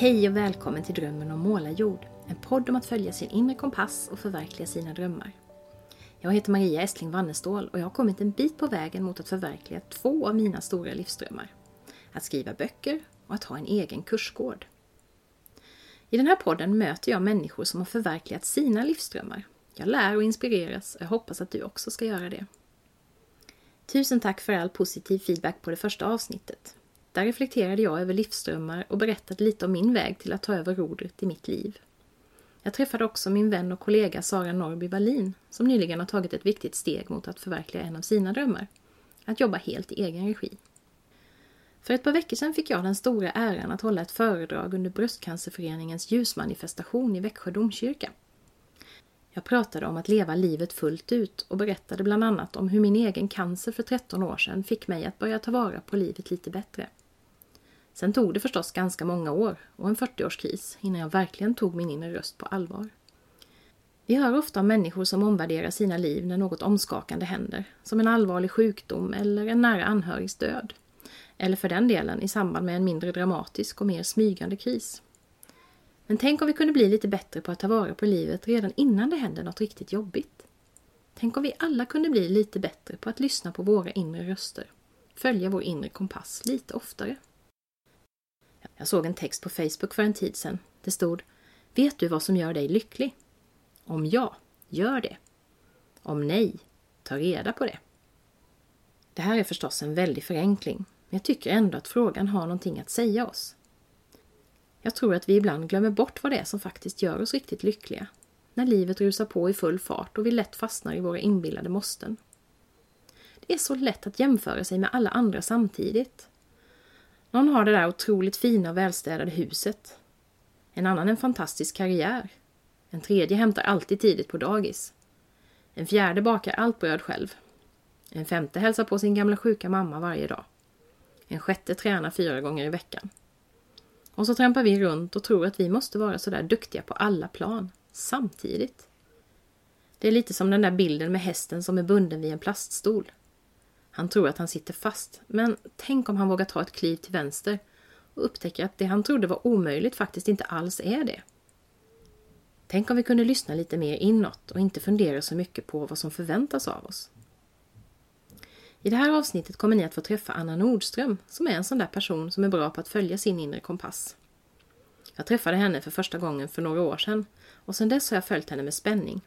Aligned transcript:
Hej 0.00 0.28
och 0.28 0.36
välkommen 0.36 0.82
till 0.82 0.94
Drömmen 0.94 1.30
om 1.30 1.40
målarjord. 1.40 2.06
En 2.26 2.36
podd 2.36 2.68
om 2.68 2.76
att 2.76 2.86
följa 2.86 3.12
sin 3.12 3.30
inre 3.30 3.54
kompass 3.54 4.08
och 4.12 4.18
förverkliga 4.18 4.66
sina 4.66 4.94
drömmar. 4.94 5.32
Jag 6.20 6.32
heter 6.32 6.52
Maria 6.52 6.82
Estling 6.82 7.10
Wannestål 7.10 7.68
och 7.68 7.78
jag 7.78 7.84
har 7.84 7.90
kommit 7.90 8.20
en 8.20 8.30
bit 8.30 8.58
på 8.58 8.66
vägen 8.66 9.02
mot 9.02 9.20
att 9.20 9.28
förverkliga 9.28 9.80
två 9.80 10.28
av 10.28 10.34
mina 10.34 10.60
stora 10.60 10.94
livsdrömmar. 10.94 11.54
Att 12.12 12.24
skriva 12.24 12.54
böcker 12.54 13.00
och 13.26 13.34
att 13.34 13.44
ha 13.44 13.58
en 13.58 13.66
egen 13.66 14.02
kursgård. 14.02 14.66
I 16.10 16.16
den 16.16 16.26
här 16.26 16.36
podden 16.36 16.78
möter 16.78 17.12
jag 17.12 17.22
människor 17.22 17.64
som 17.64 17.80
har 17.80 17.86
förverkligat 17.86 18.44
sina 18.44 18.84
livsdrömmar. 18.84 19.46
Jag 19.74 19.88
lär 19.88 20.16
och 20.16 20.22
inspireras 20.22 20.94
och 20.94 21.02
jag 21.02 21.08
hoppas 21.08 21.40
att 21.40 21.50
du 21.50 21.62
också 21.62 21.90
ska 21.90 22.04
göra 22.04 22.30
det. 22.30 22.46
Tusen 23.86 24.20
tack 24.20 24.40
för 24.40 24.52
all 24.52 24.68
positiv 24.68 25.18
feedback 25.18 25.62
på 25.62 25.70
det 25.70 25.76
första 25.76 26.06
avsnittet. 26.06 26.74
Där 27.12 27.24
reflekterade 27.24 27.82
jag 27.82 28.00
över 28.00 28.14
livsdrömmar 28.14 28.84
och 28.88 28.98
berättade 28.98 29.44
lite 29.44 29.64
om 29.64 29.72
min 29.72 29.94
väg 29.94 30.18
till 30.18 30.32
att 30.32 30.42
ta 30.42 30.54
över 30.54 30.74
rodret 30.74 31.22
i 31.22 31.26
mitt 31.26 31.48
liv. 31.48 31.78
Jag 32.62 32.74
träffade 32.74 33.04
också 33.04 33.30
min 33.30 33.50
vän 33.50 33.72
och 33.72 33.80
kollega 33.80 34.22
Sara 34.22 34.52
Norby 34.52 34.88
Wallin 34.88 35.34
som 35.50 35.66
nyligen 35.66 36.00
har 36.00 36.06
tagit 36.06 36.32
ett 36.32 36.46
viktigt 36.46 36.74
steg 36.74 37.10
mot 37.10 37.28
att 37.28 37.40
förverkliga 37.40 37.82
en 37.82 37.96
av 37.96 38.00
sina 38.00 38.32
drömmar. 38.32 38.66
Att 39.24 39.40
jobba 39.40 39.58
helt 39.58 39.92
i 39.92 40.02
egen 40.02 40.28
regi. 40.28 40.56
För 41.82 41.94
ett 41.94 42.02
par 42.02 42.12
veckor 42.12 42.36
sedan 42.36 42.54
fick 42.54 42.70
jag 42.70 42.84
den 42.84 42.94
stora 42.94 43.30
äran 43.30 43.70
att 43.70 43.80
hålla 43.80 44.02
ett 44.02 44.10
föredrag 44.10 44.74
under 44.74 44.90
Bröstcancerföreningens 44.90 46.10
ljusmanifestation 46.10 47.16
i 47.16 47.20
Växjö 47.20 47.50
domkyrka. 47.50 48.10
Jag 49.30 49.44
pratade 49.44 49.86
om 49.86 49.96
att 49.96 50.08
leva 50.08 50.34
livet 50.34 50.72
fullt 50.72 51.12
ut 51.12 51.46
och 51.48 51.56
berättade 51.56 52.04
bland 52.04 52.24
annat 52.24 52.56
om 52.56 52.68
hur 52.68 52.80
min 52.80 52.96
egen 52.96 53.28
cancer 53.28 53.72
för 53.72 53.82
13 53.82 54.22
år 54.22 54.36
sedan 54.36 54.64
fick 54.64 54.88
mig 54.88 55.04
att 55.04 55.18
börja 55.18 55.38
ta 55.38 55.50
vara 55.50 55.80
på 55.80 55.96
livet 55.96 56.30
lite 56.30 56.50
bättre. 56.50 56.88
Sen 57.98 58.12
tog 58.12 58.34
det 58.34 58.40
förstås 58.40 58.72
ganska 58.72 59.04
många 59.04 59.32
år 59.32 59.56
och 59.76 59.88
en 59.88 59.96
40-årskris 59.96 60.76
innan 60.80 61.00
jag 61.00 61.08
verkligen 61.08 61.54
tog 61.54 61.74
min 61.74 61.90
inre 61.90 62.14
röst 62.14 62.38
på 62.38 62.46
allvar. 62.46 62.88
Vi 64.06 64.14
hör 64.14 64.38
ofta 64.38 64.60
om 64.60 64.66
människor 64.66 65.04
som 65.04 65.22
omvärderar 65.22 65.70
sina 65.70 65.96
liv 65.96 66.26
när 66.26 66.36
något 66.36 66.62
omskakande 66.62 67.26
händer, 67.26 67.64
som 67.82 68.00
en 68.00 68.08
allvarlig 68.08 68.50
sjukdom 68.50 69.14
eller 69.14 69.46
en 69.46 69.62
nära 69.62 69.84
anhörigs 69.84 70.34
död. 70.34 70.74
Eller 71.38 71.56
för 71.56 71.68
den 71.68 71.88
delen 71.88 72.22
i 72.22 72.28
samband 72.28 72.66
med 72.66 72.76
en 72.76 72.84
mindre 72.84 73.12
dramatisk 73.12 73.80
och 73.80 73.86
mer 73.86 74.02
smygande 74.02 74.56
kris. 74.56 75.02
Men 76.06 76.16
tänk 76.16 76.40
om 76.42 76.46
vi 76.46 76.52
kunde 76.52 76.72
bli 76.72 76.88
lite 76.88 77.08
bättre 77.08 77.40
på 77.40 77.52
att 77.52 77.58
ta 77.58 77.68
vara 77.68 77.94
på 77.94 78.06
livet 78.06 78.48
redan 78.48 78.72
innan 78.76 79.10
det 79.10 79.16
händer 79.16 79.42
något 79.42 79.60
riktigt 79.60 79.92
jobbigt. 79.92 80.46
Tänk 81.14 81.36
om 81.36 81.42
vi 81.42 81.52
alla 81.58 81.86
kunde 81.86 82.08
bli 82.08 82.28
lite 82.28 82.58
bättre 82.58 82.96
på 82.96 83.10
att 83.10 83.20
lyssna 83.20 83.52
på 83.52 83.62
våra 83.62 83.90
inre 83.90 84.30
röster. 84.30 84.66
Följa 85.14 85.50
vår 85.50 85.62
inre 85.62 85.88
kompass 85.88 86.42
lite 86.46 86.74
oftare. 86.74 87.16
Jag 88.78 88.88
såg 88.88 89.06
en 89.06 89.14
text 89.14 89.42
på 89.42 89.48
Facebook 89.48 89.94
för 89.94 90.02
en 90.02 90.14
tid 90.14 90.36
sedan. 90.36 90.58
Det 90.82 90.90
stod 90.90 91.22
Vet 91.74 91.98
du 91.98 92.08
vad 92.08 92.22
som 92.22 92.36
gör 92.36 92.54
dig 92.54 92.68
lycklig? 92.68 93.16
Om 93.84 94.06
ja, 94.06 94.36
gör 94.68 95.00
det. 95.00 95.16
Om 96.02 96.28
nej, 96.28 96.56
ta 97.02 97.18
reda 97.18 97.52
på 97.52 97.64
det. 97.64 97.78
Det 99.14 99.22
här 99.22 99.38
är 99.38 99.44
förstås 99.44 99.82
en 99.82 99.94
väldig 99.94 100.24
förenkling, 100.24 100.76
men 100.78 101.16
jag 101.16 101.22
tycker 101.22 101.50
ändå 101.50 101.78
att 101.78 101.88
frågan 101.88 102.28
har 102.28 102.40
någonting 102.40 102.80
att 102.80 102.90
säga 102.90 103.26
oss. 103.26 103.56
Jag 104.80 104.94
tror 104.94 105.14
att 105.14 105.28
vi 105.28 105.36
ibland 105.36 105.68
glömmer 105.68 105.90
bort 105.90 106.22
vad 106.22 106.32
det 106.32 106.38
är 106.38 106.44
som 106.44 106.60
faktiskt 106.60 107.02
gör 107.02 107.20
oss 107.20 107.34
riktigt 107.34 107.62
lyckliga. 107.62 108.06
När 108.54 108.66
livet 108.66 109.00
rusar 109.00 109.24
på 109.24 109.50
i 109.50 109.54
full 109.54 109.78
fart 109.78 110.18
och 110.18 110.26
vi 110.26 110.30
lätt 110.30 110.56
fastnar 110.56 110.94
i 110.94 111.00
våra 111.00 111.18
inbillade 111.18 111.68
måsten. 111.68 112.16
Det 113.46 113.54
är 113.54 113.58
så 113.58 113.74
lätt 113.74 114.06
att 114.06 114.20
jämföra 114.20 114.64
sig 114.64 114.78
med 114.78 114.90
alla 114.92 115.10
andra 115.10 115.42
samtidigt. 115.42 116.28
Någon 117.30 117.48
har 117.48 117.64
det 117.64 117.72
där 117.72 117.88
otroligt 117.88 118.36
fina 118.36 118.70
och 118.70 118.76
välstädade 118.76 119.30
huset. 119.30 119.98
En 120.72 120.86
annan 120.86 121.08
en 121.08 121.16
fantastisk 121.16 121.76
karriär. 121.76 122.28
En 122.90 123.00
tredje 123.00 123.36
hämtar 123.36 123.62
alltid 123.62 124.00
tidigt 124.00 124.28
på 124.28 124.38
dagis. 124.38 124.92
En 125.74 125.86
fjärde 125.86 126.22
bakar 126.22 126.52
allt 126.52 126.78
bröd 126.78 127.02
själv. 127.02 127.34
En 128.10 128.24
femte 128.24 128.60
hälsar 128.60 128.84
på 128.84 128.98
sin 128.98 129.14
gamla 129.14 129.36
sjuka 129.36 129.68
mamma 129.68 130.00
varje 130.00 130.26
dag. 130.26 130.44
En 131.28 131.40
sjätte 131.40 131.74
tränar 131.74 132.10
fyra 132.10 132.40
gånger 132.40 132.64
i 132.64 132.68
veckan. 132.68 133.08
Och 134.14 134.26
så 134.26 134.34
trampar 134.34 134.62
vi 134.62 134.80
runt 134.80 135.16
och 135.16 135.24
tror 135.24 135.46
att 135.46 135.60
vi 135.60 135.68
måste 135.68 135.98
vara 135.98 136.18
sådär 136.18 136.42
duktiga 136.42 136.82
på 136.82 136.94
alla 136.94 137.28
plan, 137.28 137.70
samtidigt. 137.92 138.88
Det 139.98 140.08
är 140.08 140.12
lite 140.12 140.34
som 140.34 140.50
den 140.50 140.62
där 140.62 140.70
bilden 140.70 141.12
med 141.12 141.20
hästen 141.20 141.62
som 141.62 141.78
är 141.78 141.82
bunden 141.82 142.20
vid 142.20 142.32
en 142.32 142.38
plaststol. 142.38 143.12
Han 143.98 144.08
tror 144.08 144.28
att 144.28 144.38
han 144.38 144.48
sitter 144.48 144.74
fast, 144.74 145.20
men 145.26 145.56
tänk 145.76 146.08
om 146.08 146.16
han 146.16 146.28
vågar 146.28 146.44
ta 146.44 146.62
ett 146.62 146.72
kliv 146.72 146.96
till 146.96 147.12
vänster 147.12 147.58
och 148.14 148.24
upptäcker 148.24 148.64
att 148.64 148.78
det 148.78 148.84
han 148.84 149.02
trodde 149.02 149.26
var 149.26 149.46
omöjligt 149.46 149.96
faktiskt 149.96 150.28
inte 150.28 150.44
alls 150.44 150.80
är 150.84 151.04
det. 151.04 151.22
Tänk 152.66 152.90
om 152.90 152.96
vi 152.96 153.02
kunde 153.02 153.24
lyssna 153.24 153.54
lite 153.54 153.76
mer 153.76 153.96
inåt 153.96 154.50
och 154.50 154.60
inte 154.60 154.80
fundera 154.80 155.22
så 155.22 155.34
mycket 155.34 155.66
på 155.66 155.86
vad 155.86 155.98
som 155.98 156.10
förväntas 156.10 156.68
av 156.68 156.84
oss. 156.84 157.10
I 158.82 158.90
det 158.90 158.96
här 158.96 159.10
avsnittet 159.10 159.56
kommer 159.56 159.76
ni 159.76 159.84
att 159.84 159.94
få 159.94 160.00
träffa 160.00 160.32
Anna 160.32 160.56
Nordström 160.56 161.16
som 161.28 161.46
är 161.46 161.52
en 161.52 161.64
sån 161.64 161.78
där 161.78 161.86
person 161.86 162.30
som 162.30 162.44
är 162.44 162.48
bra 162.48 162.70
på 162.70 162.80
att 162.80 162.88
följa 162.88 163.18
sin 163.18 163.38
inre 163.38 163.60
kompass. 163.60 164.16
Jag 165.14 165.26
träffade 165.26 165.56
henne 165.56 165.80
för 165.80 165.90
första 165.90 166.18
gången 166.18 166.48
för 166.48 166.62
några 166.62 166.82
år 166.82 166.96
sedan 166.96 167.26
och 167.64 167.76
sedan 167.76 167.88
dess 167.88 168.10
har 168.10 168.16
jag 168.16 168.24
följt 168.24 168.50
henne 168.50 168.62
med 168.62 168.74
spänning. 168.74 169.20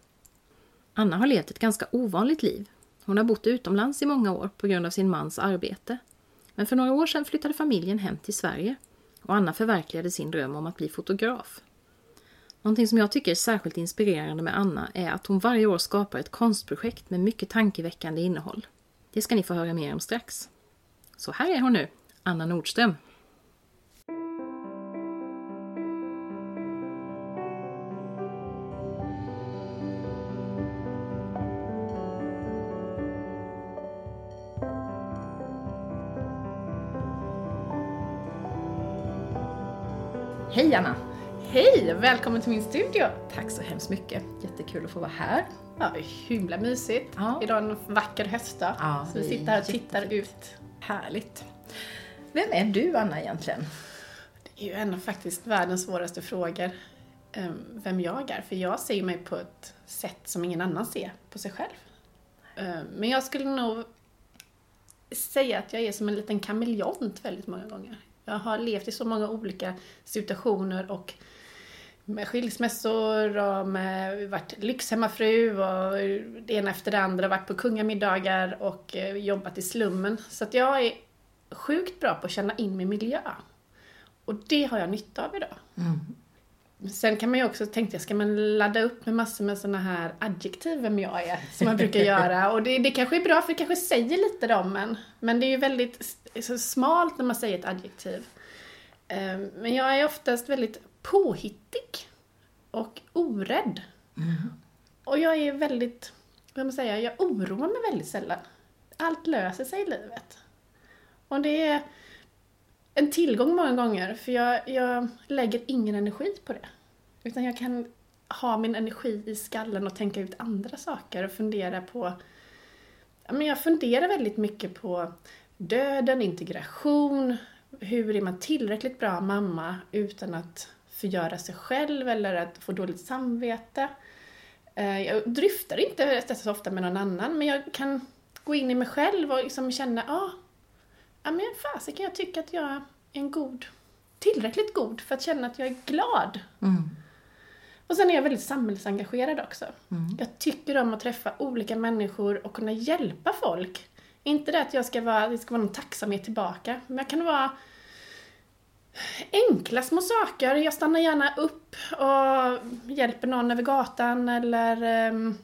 Anna 0.94 1.18
har 1.18 1.28
levt 1.28 1.52
ett 1.52 1.60
ganska 1.60 1.88
ovanligt 1.92 2.44
liv. 2.44 2.70
Hon 3.12 3.18
har 3.18 3.26
bott 3.26 3.48
utomlands 3.48 4.02
i 4.02 4.06
många 4.06 4.34
år 4.34 4.50
på 4.58 4.68
grund 4.68 4.86
av 4.86 4.90
sin 4.90 5.10
mans 5.10 5.40
arbete. 5.40 5.98
Men 6.56 6.66
för 6.66 6.76
några 6.76 6.92
år 6.92 7.06
sedan 7.06 7.26
flyttade 7.26 7.54
familjen 7.54 8.00
hem 8.00 8.18
till 8.18 8.34
Sverige 8.34 8.76
och 9.22 9.36
Anna 9.36 9.54
förverkligade 9.54 10.12
sin 10.12 10.32
dröm 10.32 10.56
om 10.56 10.68
att 10.68 10.78
bli 10.78 10.90
fotograf. 10.90 11.62
Någonting 12.62 12.88
som 12.88 12.98
jag 12.98 13.12
tycker 13.12 13.32
är 13.32 13.36
särskilt 13.36 13.78
inspirerande 13.78 14.44
med 14.44 14.58
Anna 14.58 14.90
är 14.94 15.12
att 15.12 15.28
hon 15.28 15.40
varje 15.40 15.66
år 15.66 15.78
skapar 15.78 16.20
ett 16.20 16.32
konstprojekt 16.32 17.10
med 17.10 17.20
mycket 17.20 17.50
tankeväckande 17.50 18.22
innehåll. 18.22 18.68
Det 19.14 19.22
ska 19.22 19.36
ni 19.36 19.44
få 19.44 19.54
höra 19.54 19.74
mer 19.74 19.94
om 19.94 20.00
strax. 20.00 20.50
Så 21.18 21.32
här 21.32 21.56
är 21.56 21.62
hon 21.62 21.74
nu, 21.74 21.88
Anna 22.24 22.46
Nordström. 22.46 22.96
Hej 40.72 40.78
Anna! 40.78 40.96
Hej! 41.50 41.94
Välkommen 41.94 42.42
till 42.42 42.50
min 42.50 42.64
studio! 42.64 43.06
Tack 43.34 43.52
så 43.52 43.62
hemskt 43.62 43.90
mycket. 43.90 44.24
Jättekul 44.44 44.86
att 44.86 44.92
få 44.92 45.00
vara 45.00 45.10
här. 45.10 45.46
Ja, 45.80 45.92
hymla 46.28 46.58
mysigt. 46.58 47.14
Ja. 47.16 47.40
Idag 47.44 47.58
är 47.58 47.70
en 47.70 47.78
vacker 47.94 48.26
höstdag. 48.26 48.76
Ja, 48.80 49.08
så 49.14 49.20
vi 49.20 49.28
sitter 49.30 49.46
här 49.46 49.60
och 49.60 49.66
tittar 49.66 50.02
jättefint. 50.02 50.28
ut. 50.28 50.56
Härligt. 50.80 51.46
Vem 52.32 52.52
är 52.52 52.66
du 52.66 52.98
Anna 52.98 53.22
egentligen? 53.22 53.64
Det 54.44 54.64
är 54.64 54.68
ju 54.68 54.74
en 54.74 54.94
av 54.94 54.98
faktiskt 55.00 55.48
världens 55.48 55.86
svåraste 55.86 56.22
frågor. 56.22 56.70
eh, 57.32 57.52
Vem 57.70 58.00
jag 58.02 58.32
är. 58.32 58.42
För 58.42 58.56
jag 58.56 58.80
ser 58.80 59.04
mig 59.04 59.18
på 59.18 59.36
ett 59.36 59.74
sätt 59.86 60.20
som 60.26 60.46
ingen 60.46 60.62
annan 60.62 60.86
ser 60.86 61.14
på 61.30 61.40
sig 61.40 61.52
själv. 61.52 61.74
Eh, 62.56 62.80
Men 62.98 63.10
jag 63.10 63.24
skulle 63.24 63.46
nog 63.46 63.84
säga 65.16 65.60
att 65.60 65.74
jag 65.74 65.82
är 65.82 65.92
som 65.92 66.10
en 66.10 66.16
liten 66.16 66.40
kameleont 66.40 67.26
väldigt 67.26 67.48
många 67.48 67.66
gånger. 67.68 67.98
Jag 68.26 68.34
har 68.34 68.58
levt 68.58 68.88
i 68.88 68.92
så 68.92 69.06
många 69.06 69.30
olika 69.30 69.74
situationer 70.04 70.92
och 70.92 71.14
med 72.06 72.28
skilsmässor 72.28 73.38
och 73.38 73.68
med 73.68 74.30
varit 74.30 74.54
lyxhemmafru 74.58 75.60
och 75.60 75.94
det 76.42 76.54
ena 76.54 76.72
efter 76.72 76.92
det 76.92 77.00
andra, 77.00 77.28
varit 77.28 77.48
på 77.48 77.54
kungamiddagar 77.54 78.58
och 78.60 78.96
eh, 78.96 79.16
jobbat 79.16 79.58
i 79.58 79.62
slummen. 79.62 80.18
Så 80.30 80.44
att 80.44 80.54
jag 80.54 80.86
är 80.86 80.94
sjukt 81.52 82.00
bra 82.00 82.16
på 82.16 82.26
att 82.26 82.32
känna 82.32 82.56
in 82.56 82.78
min 82.78 82.90
miljö. 82.90 83.22
Och 84.26 84.36
det 84.48 84.64
har 84.64 84.80
jag 84.80 84.90
nytta 84.90 85.26
av 85.28 85.36
idag. 85.36 85.56
Mm. 85.78 86.00
Sen 86.90 87.18
kan 87.18 87.30
man 87.30 87.40
ju 87.40 87.46
också, 87.46 87.66
tänkte 87.66 87.96
jag, 87.96 88.02
ska 88.02 88.16
man 88.16 88.58
ladda 88.58 88.82
upp 88.82 89.06
med 89.06 89.16
massor 89.16 89.46
med 89.46 89.58
såna 89.58 89.78
här 89.78 90.14
adjektiv 90.20 90.82
vem 90.82 91.00
jag 91.00 91.24
är, 91.24 91.40
som 91.54 91.66
man 91.66 91.78
brukar 91.78 92.00
göra. 92.00 92.52
Och 92.54 92.64
det, 92.64 92.78
det 92.78 92.92
kanske 92.92 93.16
är 93.16 93.24
bra 93.24 93.42
för 93.42 93.48
det 93.48 93.54
kanske 93.54 93.76
säger 93.76 94.18
lite 94.18 94.56
om 94.56 94.76
en. 94.76 94.98
Men 95.20 95.40
det 95.40 95.46
är 95.46 95.50
ju 95.50 95.58
väldigt 95.58 96.18
smalt 96.60 97.18
när 97.18 97.26
man 97.26 97.36
säger 97.36 97.60
ett 97.60 97.66
adjektiv. 97.66 98.26
Eh, 99.08 99.38
Men 99.58 99.76
jag 99.76 100.00
är 100.00 100.06
oftast 100.06 100.50
väldigt 100.50 100.80
påhittig 101.02 102.08
och 102.72 103.02
orädd. 103.14 103.82
Och 105.04 105.20
jag 105.20 105.38
är 105.38 105.54
väldigt, 105.54 106.14
vad 106.54 106.66
man 106.66 106.74
säga, 106.74 107.00
jag 107.00 107.22
oroar 107.22 107.68
mig 107.68 107.92
väldigt 107.92 108.08
sällan. 108.08 108.40
Allt 108.98 109.28
löser 109.28 109.66
sig 109.66 109.82
i 109.82 109.86
livet. 109.86 110.38
Och 111.28 111.42
det 111.42 111.68
är 111.68 111.82
en 112.94 113.12
tillgång 113.12 113.56
många 113.56 113.76
gånger, 113.76 114.14
för 114.14 114.32
jag, 114.32 114.70
jag 114.70 115.08
lägger 115.28 115.62
ingen 115.68 115.96
energi 115.96 116.36
på 116.46 116.54
det. 116.54 116.68
Utan 117.24 117.44
jag 117.44 117.58
kan 117.58 117.92
ha 118.42 118.58
min 118.58 118.76
energi 118.76 119.24
i 119.26 119.36
skallen 119.36 119.88
och 119.88 119.96
tänka 119.96 120.20
ut 120.20 120.36
andra 120.38 120.78
saker 120.78 121.24
och 121.24 121.32
fundera 121.32 121.82
på... 121.82 122.14
Ja, 123.24 123.34
men 123.34 123.48
jag 123.48 123.64
funderar 123.64 124.08
väldigt 124.08 124.38
mycket 124.38 124.74
på 124.74 125.14
döden, 125.58 126.22
integration, 126.22 127.38
hur 127.80 128.16
är 128.16 128.22
man 128.22 128.40
tillräckligt 128.40 129.00
bra 129.00 129.22
mamma 129.22 129.76
utan 129.92 130.34
att 130.34 130.70
förgöra 130.90 131.38
sig 131.38 131.56
själv 131.56 132.10
eller 132.10 132.36
att 132.36 132.58
få 132.58 132.72
dåligt 132.72 133.00
samvete? 133.00 133.90
Eh, 134.76 135.02
jag 135.02 135.30
dryftar 135.30 135.78
inte 135.78 136.06
detta 136.06 136.36
så 136.36 136.52
ofta 136.52 136.72
med 136.72 136.84
någon 136.84 136.98
annan, 136.98 137.38
men 137.38 137.48
jag 137.48 137.74
kan 137.74 138.02
gå 138.44 138.56
in 138.56 138.72
i 138.72 138.76
mig 138.76 138.88
själv 138.88 139.32
och 139.32 139.44
liksom 139.44 139.72
känna, 139.72 140.04
ah, 140.08 140.30
ja 141.24 141.32
men 141.32 141.46
fasiken 141.74 142.04
jag 142.04 142.16
tycker 142.16 142.42
att 142.42 142.54
jag 142.54 142.72
är 142.72 142.82
en 143.14 143.32
god, 143.32 143.66
tillräckligt 144.20 144.74
god 144.74 145.02
för 145.02 145.16
att 145.16 145.22
känna 145.22 145.48
att 145.48 145.60
jag 145.60 145.68
är 145.68 145.76
glad. 145.86 146.40
Mm. 146.62 146.90
Och 147.88 147.98
sen 147.98 148.10
är 148.10 148.16
jag 148.16 148.22
väldigt 148.22 148.44
samhällsengagerad 148.44 149.40
också. 149.40 149.66
Mm. 149.92 150.18
Jag 150.20 150.40
tycker 150.40 150.82
om 150.82 150.94
att 150.94 151.00
träffa 151.00 151.34
olika 151.38 151.76
människor 151.76 152.46
och 152.46 152.54
kunna 152.54 152.72
hjälpa 152.72 153.34
folk. 153.34 153.88
Inte 154.24 154.52
det 154.52 154.62
att 154.62 154.74
jag 154.74 154.86
ska 154.86 155.02
vara, 155.02 155.28
det 155.28 155.38
ska 155.38 155.54
vara 155.54 155.64
någon 155.64 155.74
tacksamhet 155.74 156.24
tillbaka, 156.24 156.82
men 156.88 156.98
jag 156.98 157.10
kan 157.10 157.26
vara 157.26 157.52
enkla 159.32 159.82
små 159.82 160.02
saker. 160.02 160.56
Jag 160.56 160.74
stannar 160.74 161.00
gärna 161.00 161.34
upp 161.38 161.76
och 161.92 162.68
hjälper 162.92 163.28
någon 163.28 163.52
över 163.52 163.64
gatan 163.64 164.30
eller 164.30 164.84
ehm, 164.84 165.38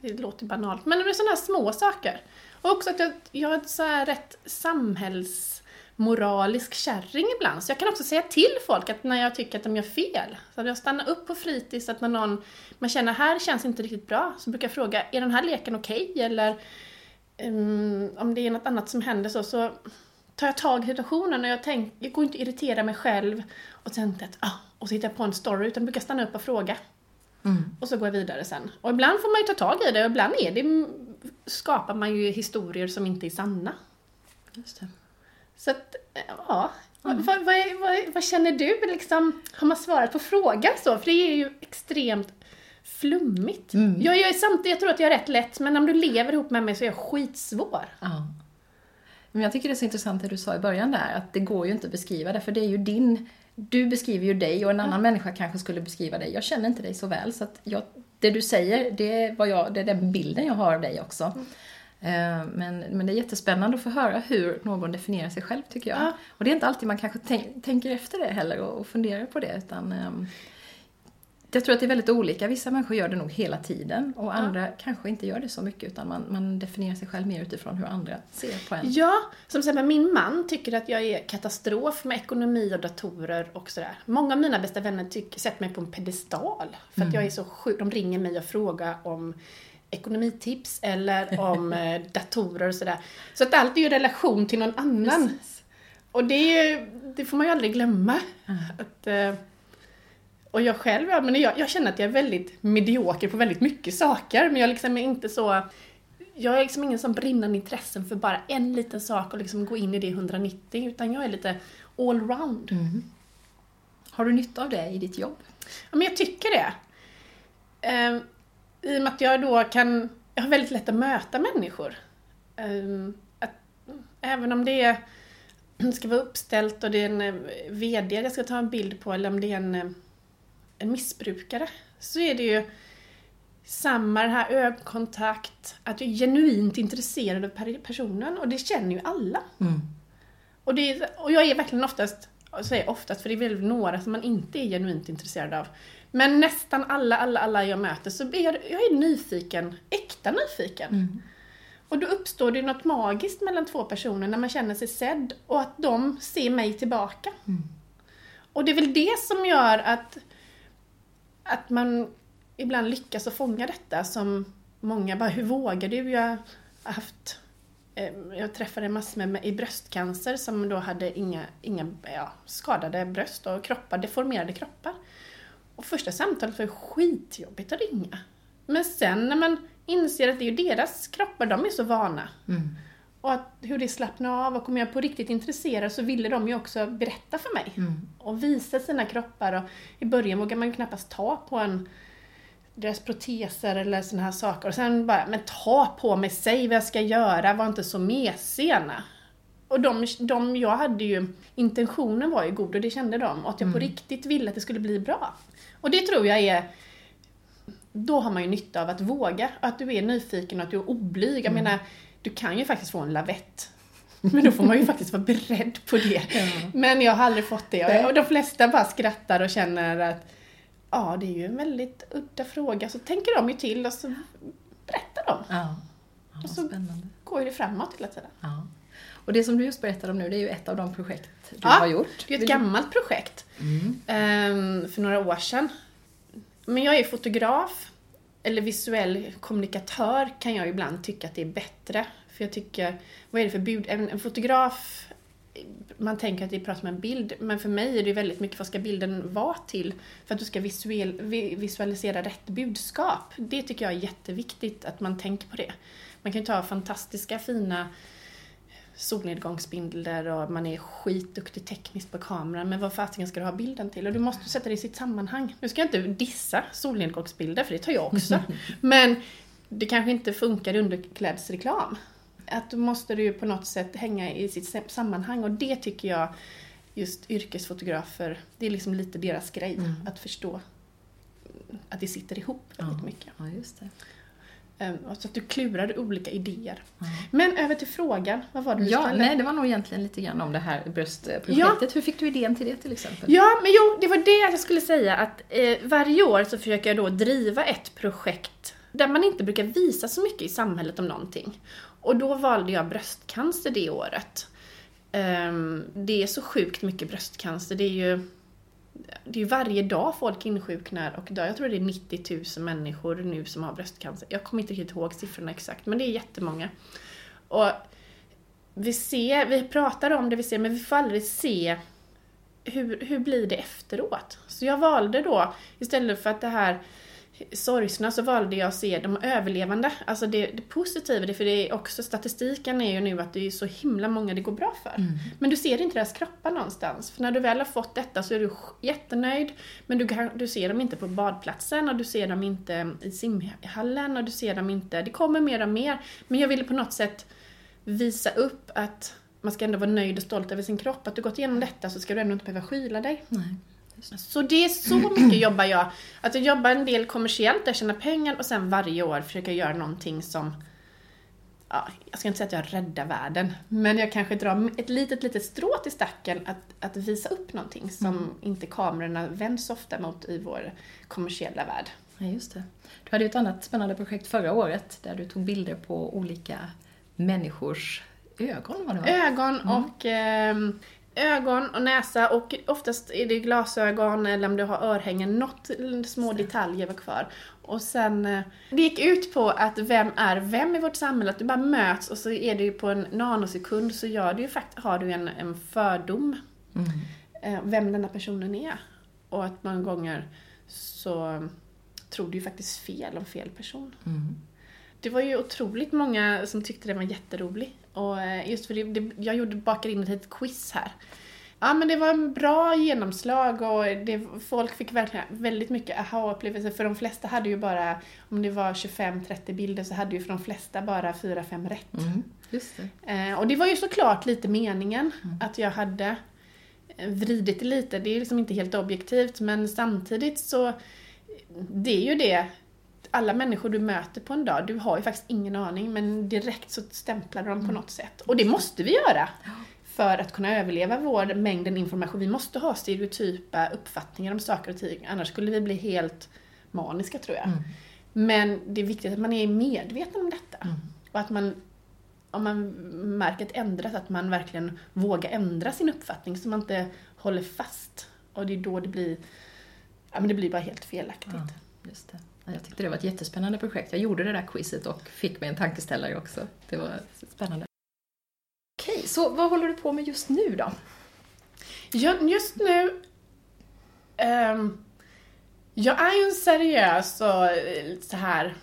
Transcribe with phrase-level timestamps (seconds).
[0.00, 2.20] det låter banalt, men det är sådana här små saker.
[2.62, 7.62] Och också att jag, jag är så här rätt samhällsmoralisk kärring ibland.
[7.62, 10.36] Så jag kan också säga till folk att när jag tycker att de gör fel.
[10.54, 12.42] Så att jag stannar upp på fritids, att när någon,
[12.78, 15.74] man känner här känns inte riktigt bra, så brukar jag fråga, är den här leken
[15.74, 16.10] okej?
[16.10, 16.24] Okay?
[16.24, 16.56] Eller
[17.42, 19.70] um, om det är något annat som händer så, så
[20.34, 23.42] tar jag tag i situationen och jag, tänk, jag går inte att irritera mig själv
[23.70, 26.24] och sen att, ah, och så hittar jag på en story, utan jag brukar stanna
[26.24, 26.76] upp och fråga.
[27.44, 27.76] Mm.
[27.80, 28.70] Och så går jag vidare sen.
[28.80, 30.86] Och ibland får man ju ta tag i det och ibland är det,
[31.46, 33.72] skapar man ju historier som inte är sanna.
[34.52, 34.88] Just det.
[35.56, 35.96] Så att,
[36.48, 36.70] ja.
[37.04, 37.22] Mm.
[37.22, 39.42] Vad, vad, vad, vad, känner du liksom?
[39.52, 40.98] Har man svarat på frågan så?
[40.98, 42.32] För det är ju extremt
[42.84, 43.74] flummigt.
[43.74, 44.02] Mm.
[44.02, 46.32] Jag, jag, är samtidigt, jag tror att jag är rätt lätt, men om du lever
[46.32, 47.84] ihop med mig så är jag skitsvår.
[48.00, 48.26] Ja.
[49.32, 51.40] Men jag tycker det är så intressant det du sa i början där, att det
[51.40, 53.28] går ju inte att beskriva det, för det är ju din
[53.60, 56.32] du beskriver ju dig och en annan människa kanske skulle beskriva dig.
[56.32, 57.82] Jag känner inte dig så väl, så att jag,
[58.18, 61.00] det du säger, det är, vad jag, det är den bilden jag har av dig
[61.00, 61.24] också.
[61.24, 62.48] Mm.
[62.54, 66.00] Men, men det är jättespännande att få höra hur någon definierar sig själv, tycker jag.
[66.00, 66.12] Ja.
[66.28, 69.26] Och det är inte alltid man kanske tänk, tänker efter det heller och, och funderar
[69.26, 70.26] på det, utan um,
[71.50, 72.48] jag tror att det är väldigt olika.
[72.48, 74.72] Vissa människor gör det nog hela tiden och andra ja.
[74.78, 77.86] kanske inte gör det så mycket utan man, man definierar sig själv mer utifrån hur
[77.86, 78.92] andra ser på en.
[78.92, 79.14] Ja,
[79.46, 83.98] som exempel min man tycker att jag är katastrof med ekonomi och datorer och sådär.
[84.06, 87.14] Många av mina bästa vänner tycker, sätter mig på en pedestal för att mm.
[87.14, 87.78] jag är så sjuk.
[87.78, 89.34] De ringer mig och frågar om
[89.90, 92.98] ekonomitips eller om eh, datorer och sådär.
[93.34, 95.28] Så att allt är ju relation till någon annan.
[95.28, 95.62] Precis.
[96.12, 96.76] Och det,
[97.16, 98.20] det får man ju aldrig glömma.
[98.46, 98.60] Mm.
[98.78, 99.34] Att, eh,
[100.50, 103.60] och jag själv, ja, men jag, jag känner att jag är väldigt medioker på väldigt
[103.60, 105.62] mycket saker, men jag liksom är inte så...
[106.34, 109.76] Jag är liksom ingen som brinnande intressen för bara en liten sak och liksom gå
[109.76, 111.56] in i det 190, utan jag är lite
[111.98, 112.72] allround.
[112.72, 113.02] Mm.
[114.10, 115.36] Har du nytta av det i ditt jobb?
[115.90, 116.72] Ja, men jag tycker det.
[117.88, 118.22] Um,
[118.82, 120.08] I och med att jag då kan...
[120.34, 121.94] Jag har väldigt lätt att möta människor.
[122.56, 123.50] Um, att,
[124.20, 124.96] även om det är,
[125.92, 127.34] ska vara uppställt och det är en eh,
[127.70, 129.90] VD jag ska ta en bild på, eller om det är en eh,
[130.78, 132.70] en missbrukare så är det ju
[133.64, 139.00] samma den här ögonkontakt, att jag är genuint intresserad av personen och det känner ju
[139.04, 139.42] alla.
[139.60, 139.80] Mm.
[140.64, 144.00] Och, det, och jag är verkligen oftast, jag säger oftast för det är väl några
[144.00, 145.66] som man inte är genuint intresserad av.
[146.10, 150.88] Men nästan alla, alla, alla jag möter så är jag, jag är nyfiken, äkta nyfiken.
[150.88, 151.22] Mm.
[151.88, 155.60] Och då uppstår det något magiskt mellan två personer när man känner sig sedd och
[155.60, 157.30] att de ser mig tillbaka.
[157.48, 157.62] Mm.
[158.52, 160.18] Och det är väl det som gör att
[161.48, 162.10] att man
[162.56, 166.10] ibland lyckas att fånga detta som många bara, hur vågar du?
[166.10, 166.36] Jag
[166.82, 167.40] har haft
[167.94, 173.46] eh, jag träffade massor med i bröstcancer som då hade inga, inga ja, skadade bröst
[173.46, 174.92] och kroppar, deformerade kroppar.
[175.76, 178.18] Och första samtalet var skitjobbigt att ringa.
[178.66, 182.28] Men sen när man inser att det är deras kroppar, de är så vana.
[182.48, 182.68] Mm.
[183.20, 186.48] Och att hur det slappnar av och om jag på riktigt intresserad så ville de
[186.48, 187.72] ju också berätta för mig.
[187.76, 188.08] Mm.
[188.18, 189.52] Och visa sina kroppar.
[189.52, 189.62] Och
[189.98, 191.88] I början vågar man ju knappast ta på en
[192.74, 194.68] deras proteser eller såna här saker.
[194.68, 197.98] Och sen bara, men ta på mig, säg vad jag ska göra, var inte så
[197.98, 199.02] mesena.
[199.68, 203.44] Och de, de, jag hade ju, intentionen var ju god och det kände de.
[203.44, 203.72] Och att jag mm.
[203.72, 205.34] på riktigt ville att det skulle bli bra.
[205.80, 206.62] Och det tror jag är,
[207.92, 209.48] då har man ju nytta av att våga.
[209.60, 211.44] Att du är nyfiken och att du är oblyg.
[211.44, 211.64] Jag Mm.
[211.64, 211.78] menar,
[212.22, 213.70] du kan ju faktiskt få en lavett.
[214.20, 216.22] Men då får man ju faktiskt vara beredd på det.
[216.30, 216.46] Ja.
[216.74, 218.04] Men jag har aldrig fått det.
[218.06, 220.26] Och de flesta bara skrattar och känner att
[220.90, 222.88] ja, det är ju en väldigt udda fråga.
[222.88, 224.14] Så tänker de ju till och så
[224.86, 225.38] berättar de.
[225.48, 225.76] Ja.
[226.34, 227.06] ja Och så- spännande.
[227.24, 228.30] Går ju det framåt hela tiden.
[228.40, 228.66] Ja.
[229.24, 231.30] Och det som du just berättade om nu, det är ju ett av de projekt
[231.50, 232.06] du Ja, har gjort.
[232.28, 233.44] Det är ett Vill du- gammalt projekt.
[233.60, 234.00] Mm.
[234.06, 235.68] ehm, för några år sedan.
[236.66, 237.90] Men jag är fotograf,
[238.48, 242.06] eller visuell kommunikatör kan jag ibland tycka att det är bättre.
[242.28, 242.96] För jag tycker,
[243.30, 243.84] vad är det för bud?
[243.88, 245.08] En, en fotograf,
[245.96, 248.58] man tänker att det pratar om en bild, men för mig är det väldigt mycket
[248.58, 249.94] vad ska bilden vara till?
[250.26, 251.20] För att du ska visuell,
[251.56, 253.34] visualisera rätt budskap.
[253.36, 255.72] Det tycker jag är jätteviktigt att man tänker på det.
[256.22, 257.88] Man kan ju ta fantastiska fina
[258.98, 263.90] solnedgångsbilder och man är skitduktig tekniskt på kameran, men vad fasiken ska du ha bilden
[263.90, 264.06] till?
[264.06, 265.56] Och du måste sätta det i sitt sammanhang.
[265.60, 268.42] Nu ska jag inte dissa solnedgångsbilder, för det tar jag också.
[268.80, 269.16] men
[269.68, 271.96] det kanske inte funkar i underklädesreklam.
[272.46, 276.28] Att då måste du på något sätt hänga i sitt sammanhang och det tycker jag
[276.94, 279.92] just yrkesfotografer, det är liksom lite deras grej, Mm.
[280.06, 280.60] att förstå
[281.88, 283.04] att det sitter ihop väldigt Ja.
[283.06, 283.32] mycket.
[283.36, 283.88] Ja, just det.
[284.80, 286.82] Ehm, Så att du klurar olika idéer.
[286.98, 287.06] Ja.
[287.30, 289.24] Men över till frågan, vad var det du Ja, ställde?
[289.24, 291.96] nej, det var nog egentligen lite grann om det här bröstprojektet.
[291.96, 293.32] Hur fick du idén till det till exempel?
[293.32, 296.90] Ja, men jo, det var det jag skulle säga att eh, varje år så försöker
[296.90, 301.06] jag då driva ett projekt där man inte brukar visa så mycket i samhället om
[301.06, 301.60] någonting.
[302.00, 304.46] Och då valde jag bröstcancer det året.
[305.12, 307.74] Ehm, det är så sjukt mycket bröstcancer.
[307.74, 308.20] Det är ju
[309.24, 311.46] det är ju varje dag folk insjuknar och dör.
[311.46, 314.28] Jag tror det är 90 000 människor nu som har bröstcancer.
[314.30, 316.68] Jag kommer inte riktigt ihåg siffrorna exakt, men det är jättemånga.
[317.48, 317.70] Och
[318.74, 321.76] vi ser, vi pratar om det vi ser, men vi får aldrig se
[322.64, 324.38] hur, hur blir det efteråt?
[324.46, 326.78] Så jag valde då, istället för att det här
[327.52, 329.92] sorgsna så valde jag att se de överlevande.
[330.04, 333.46] Alltså det, det positiva, det, för det är också statistiken är ju nu att det
[333.46, 334.94] är så himla många det går bra för.
[334.94, 335.12] Mm.
[335.38, 337.10] Men du ser inte deras kroppar någonstans.
[337.10, 339.52] För när du väl har fått detta så är du jättenöjd,
[339.86, 344.16] men du, du ser dem inte på badplatsen och du ser dem inte i simhallen
[344.16, 345.98] och du ser dem inte, det kommer mer och mer.
[346.28, 347.26] Men jag ville på något sätt
[347.84, 351.06] visa upp att man ska ändå vara nöjd och stolt över sin kropp.
[351.06, 353.24] Att du gått igenom detta så ska du ändå inte behöva skyla dig.
[353.28, 353.54] Nej.
[354.00, 355.90] Så det är så mycket jobbar jag.
[356.20, 359.52] Att jag jobbar en del kommersiellt, där jag tjänar pengar och sen varje år försöker
[359.52, 360.52] jag göra någonting som
[361.70, 365.22] Ja, jag ska inte säga att jag räddar världen, men jag kanske drar ett litet,
[365.22, 370.24] litet strå till stacken att, att visa upp någonting som inte kamerorna vänds ofta mot
[370.24, 370.72] i vår
[371.08, 371.90] kommersiella värld.
[372.18, 372.62] Ja, just det.
[373.04, 376.58] Du hade ju ett annat spännande projekt förra året där du tog bilder på olika
[377.16, 378.02] människors
[378.38, 378.86] ögon.
[378.86, 379.08] Var det, va?
[379.08, 380.78] Ögon och ehm,
[381.18, 385.70] ögon och näsa och oftast är det glasögon eller om du har örhängen, något
[386.06, 387.28] små detaljer var kvar.
[387.62, 391.38] Och sen, eh, det gick ut på att vem är vem i vårt samhälle, att
[391.38, 394.48] du bara möts och så är det ju på en nanosekund så gör du ju
[394.48, 396.36] fakt- har du en, en fördom
[396.74, 396.88] Mm.
[397.42, 398.80] eh, vem denna personen är.
[399.28, 400.28] Och att många gånger
[400.66, 401.48] så
[402.10, 403.94] tror du ju faktiskt fel om fel person.
[404.06, 404.36] Mm.
[405.00, 407.76] Det var ju otroligt många som tyckte den var jätterolig.
[407.98, 410.92] Och eh, just för det, det, jag gjorde, bakade in ett litet quiz här.
[411.60, 416.70] Ja men det var en bra genomslag och det, folk fick verkligen väldigt mycket aha-upplevelser
[416.70, 420.28] för de flesta hade ju bara, om det var 25-30 bilder så hade ju för
[420.28, 421.94] de flesta bara 4-5 rätt.
[421.94, 422.22] Mm.
[422.50, 423.12] Det.
[423.12, 426.16] Eh, och det var ju såklart lite meningen att jag hade
[426.96, 427.98] eh, vridit det lite.
[427.98, 430.72] Det är liksom inte helt objektivt men samtidigt så,
[431.68, 432.46] det är ju det,
[433.10, 436.70] alla människor du möter på en dag, du har ju faktiskt ingen aning men direkt
[436.70, 438.20] så stämplar de på något sätt.
[438.20, 439.28] Och det måste vi göra!
[439.84, 442.20] För att kunna överleva vår mängden information.
[442.20, 446.28] Vi måste ha stereotypa uppfattningar om saker och ting, annars skulle vi bli helt
[446.70, 447.46] maniska tror jag.
[447.46, 447.58] Mm.
[448.12, 450.64] Men det är viktigt att man är medveten om detta.
[450.64, 450.76] Mm.
[451.12, 451.54] Och att man,
[452.30, 452.70] om man
[453.18, 456.86] märker att ändras, att man verkligen vågar ändra sin uppfattning så man inte
[457.16, 458.06] håller fast.
[458.32, 459.16] Och det är då det blir,
[460.12, 461.32] ja men det blir bara helt felaktigt.
[461.34, 462.18] Ja, just det.
[462.48, 463.92] Ja, Jag tyckte det var ett jättespännande projekt.
[463.92, 466.46] Jag gjorde det där quizet och fick mig en tankeställare också.
[466.68, 467.00] Det var
[467.34, 467.66] spännande.
[468.82, 470.72] Okej, så vad håller du på med just nu då?
[471.92, 473.02] Ja, just nu,
[474.16, 474.84] ehm,
[475.74, 478.54] jag är ju en seriös och eh, så här.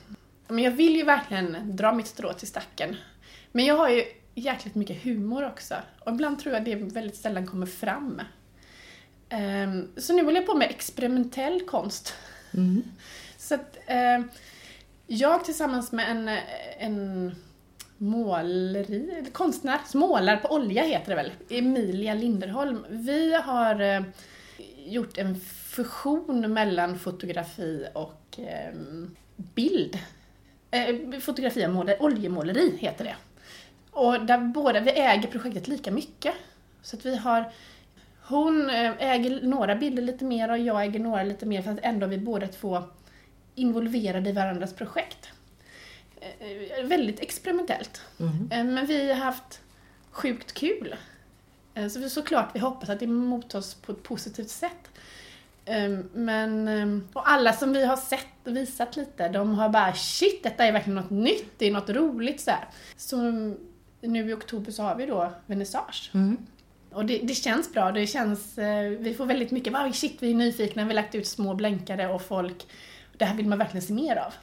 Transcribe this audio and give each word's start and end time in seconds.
men 0.47 0.63
jag 0.63 0.71
vill 0.71 0.95
ju 0.95 1.03
verkligen 1.03 1.75
dra 1.75 1.93
mitt 1.93 2.07
strå 2.07 2.33
till 2.33 2.47
stacken. 2.47 2.95
Men 3.51 3.65
jag 3.65 3.77
har 3.77 3.89
ju 3.89 4.03
jäkligt 4.35 4.75
mycket 4.75 5.03
humor 5.03 5.45
också. 5.47 5.75
Och 5.99 6.11
ibland 6.11 6.39
tror 6.39 6.53
jag 6.53 6.65
det 6.65 6.75
väldigt 6.75 7.15
sällan 7.17 7.47
kommer 7.47 7.65
fram. 7.65 8.21
Ehm, 9.29 9.87
så 9.97 10.13
nu 10.13 10.23
håller 10.23 10.39
jag 10.39 10.47
på 10.47 10.55
med 10.55 10.69
experimentell 10.69 11.61
konst. 11.61 12.13
Mm. 12.53 12.83
Så 13.45 13.55
att 13.55 13.77
eh, 13.85 14.21
jag 15.07 15.45
tillsammans 15.45 15.91
med 15.91 16.11
en, 16.11 16.29
en 16.77 17.35
måleri, 17.97 19.11
eller 19.17 19.31
konstnär, 19.31 19.79
som 19.85 19.99
målar 19.99 20.37
på 20.37 20.47
olja 20.55 20.83
heter 20.83 21.09
det 21.09 21.15
väl, 21.15 21.31
Emilia 21.49 22.13
Linderholm. 22.13 22.85
Vi 22.89 23.33
har 23.35 23.81
eh, 23.81 24.01
gjort 24.85 25.17
en 25.17 25.39
fusion 25.39 26.53
mellan 26.53 26.99
fotografi 26.99 27.87
och 27.93 28.39
eh, 28.39 28.73
bild. 29.35 29.99
Eh, 30.71 31.19
fotografi 31.19 31.65
och 31.65 31.71
måleri, 31.71 31.97
oljemåleri 31.99 32.77
heter 32.77 33.03
det. 33.03 33.15
Och 33.91 34.25
där 34.25 34.37
båda, 34.37 34.79
vi 34.79 34.91
äger 34.91 35.27
projektet 35.27 35.67
lika 35.67 35.91
mycket. 35.91 36.33
Så 36.81 36.97
att 36.97 37.05
vi 37.05 37.15
har 37.17 37.51
hon 38.27 38.69
eh, 38.69 38.93
äger 38.99 39.41
några 39.41 39.75
bilder 39.75 40.03
lite 40.03 40.25
mer 40.25 40.51
och 40.51 40.57
jag 40.57 40.83
äger 40.83 40.99
några 40.99 41.23
lite 41.23 41.45
mer 41.45 41.61
för 41.61 41.71
att 41.71 41.79
ändå 41.81 42.05
har 42.05 42.11
vi 42.11 42.17
båda 42.17 42.47
två 42.47 42.83
involverade 43.55 44.29
i 44.29 44.33
varandras 44.33 44.73
projekt. 44.73 45.29
Eh, 46.19 46.85
Väldigt 46.85 47.19
experimentellt. 47.19 48.01
Mm. 48.19 48.51
Eh, 48.51 48.73
Men 48.73 48.85
vi 48.85 49.07
har 49.13 49.19
haft 49.19 49.61
sjukt 50.11 50.53
kul. 50.53 50.95
Eh, 51.73 51.87
Så 51.87 51.99
vi, 51.99 52.09
såklart 52.09 52.49
vi 52.53 52.59
hoppas 52.59 52.89
att 52.89 52.99
det 52.99 53.07
mottas 53.07 53.73
på 53.75 53.91
ett 53.91 54.03
positivt 54.03 54.49
sätt. 54.49 54.89
Eh, 55.65 55.89
Men, 56.13 56.67
eh, 56.67 56.99
och 57.13 57.29
alla 57.29 57.53
som 57.53 57.73
vi 57.73 57.85
har 57.85 57.97
sett 57.97 58.27
och 58.47 58.55
visat 58.57 58.95
lite, 58.97 59.29
de 59.29 59.53
har 59.55 59.69
bara 59.69 59.93
shit, 59.93 60.43
detta 60.43 60.65
är 60.65 60.71
verkligen 60.71 60.95
något 60.95 61.09
nytt, 61.09 61.49
det 61.57 61.65
är 61.65 61.71
något 61.71 61.89
roligt 61.89 62.41
så 62.41 62.51
här. 62.51 62.65
Så 62.97 63.17
nu 64.01 64.29
i 64.29 64.33
oktober 64.33 64.71
så 64.71 64.83
har 64.83 64.95
vi 64.95 65.05
då 65.05 65.31
vernissage. 65.45 66.11
Mm. 66.13 66.37
Och 66.91 67.05
det, 67.05 67.17
det 67.17 67.33
känns 67.33 67.73
bra, 67.73 67.91
det 67.91 68.07
känns, 68.07 68.57
eh, 68.57 68.89
vi 68.89 69.13
får 69.13 69.25
väldigt 69.25 69.51
mycket, 69.51 69.73
wow, 69.73 69.91
shit 69.91 70.17
vi 70.19 70.31
är 70.31 70.35
nyfikna, 70.35 70.83
vi 70.83 70.87
har 70.89 70.93
lagt 70.95 71.15
ut 71.15 71.27
små 71.27 71.53
blänkare 71.53 72.07
och 72.13 72.21
folk, 72.21 72.65
det 73.17 73.25
här 73.25 73.35
vill 73.35 73.47
man 73.47 73.59
verkligen 73.59 73.81
se 73.87 73.93
mer 73.93 74.15
av. 74.15 74.33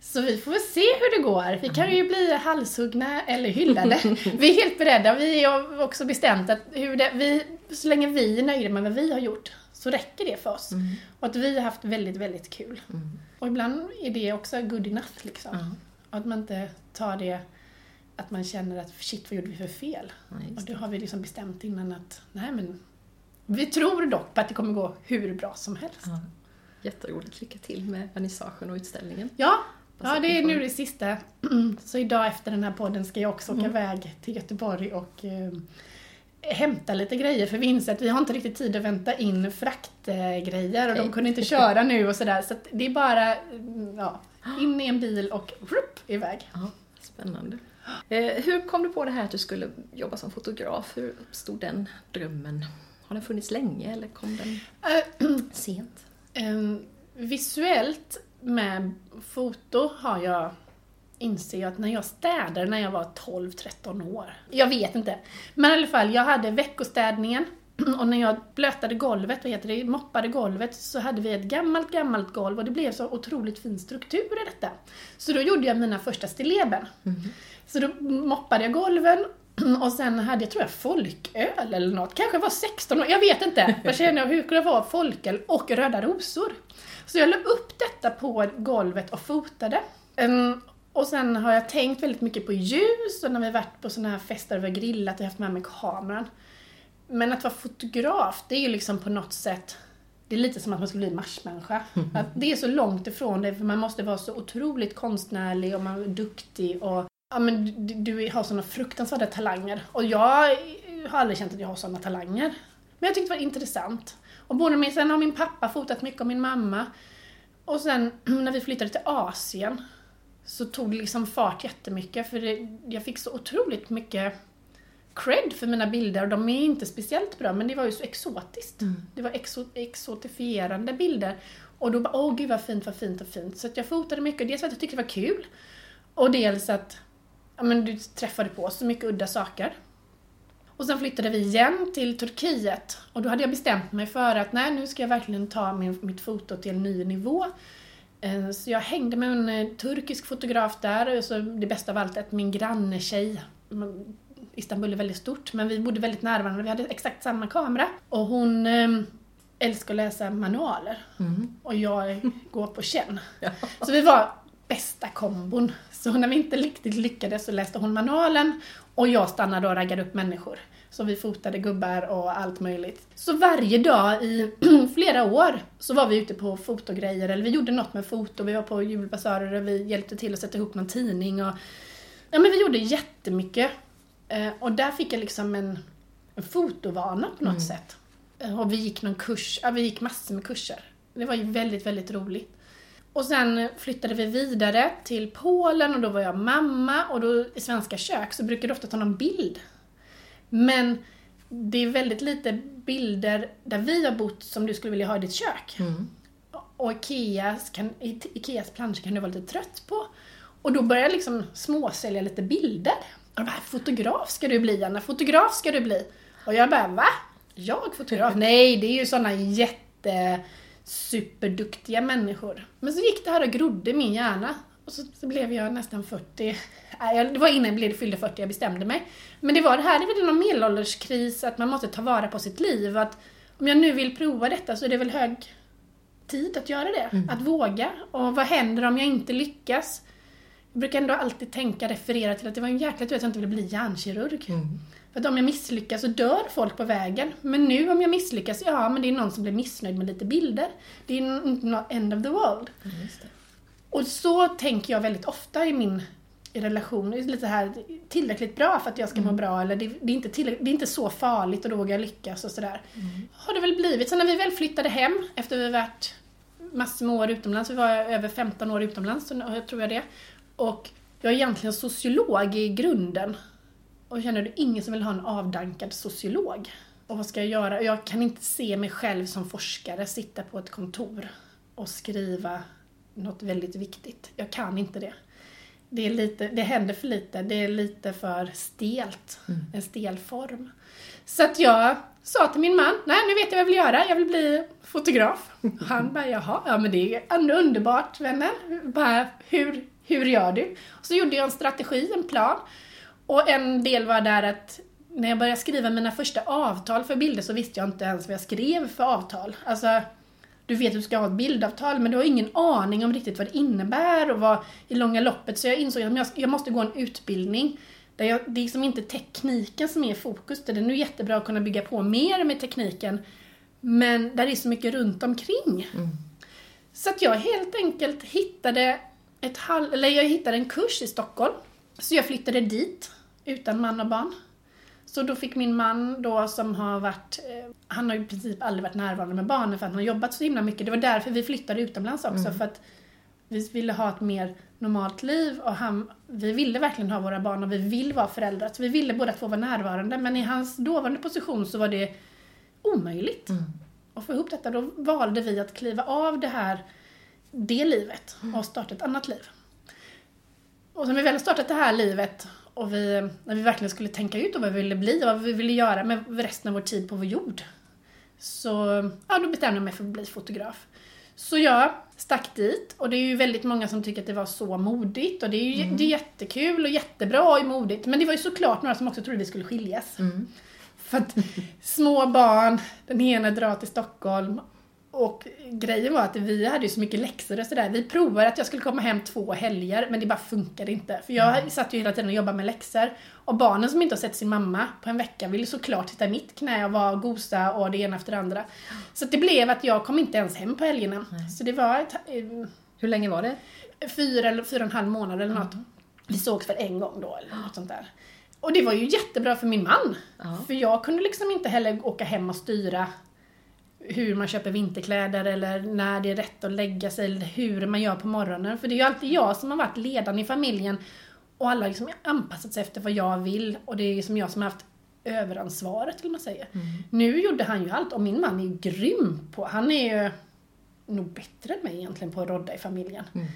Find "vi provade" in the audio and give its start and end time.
387.90-388.48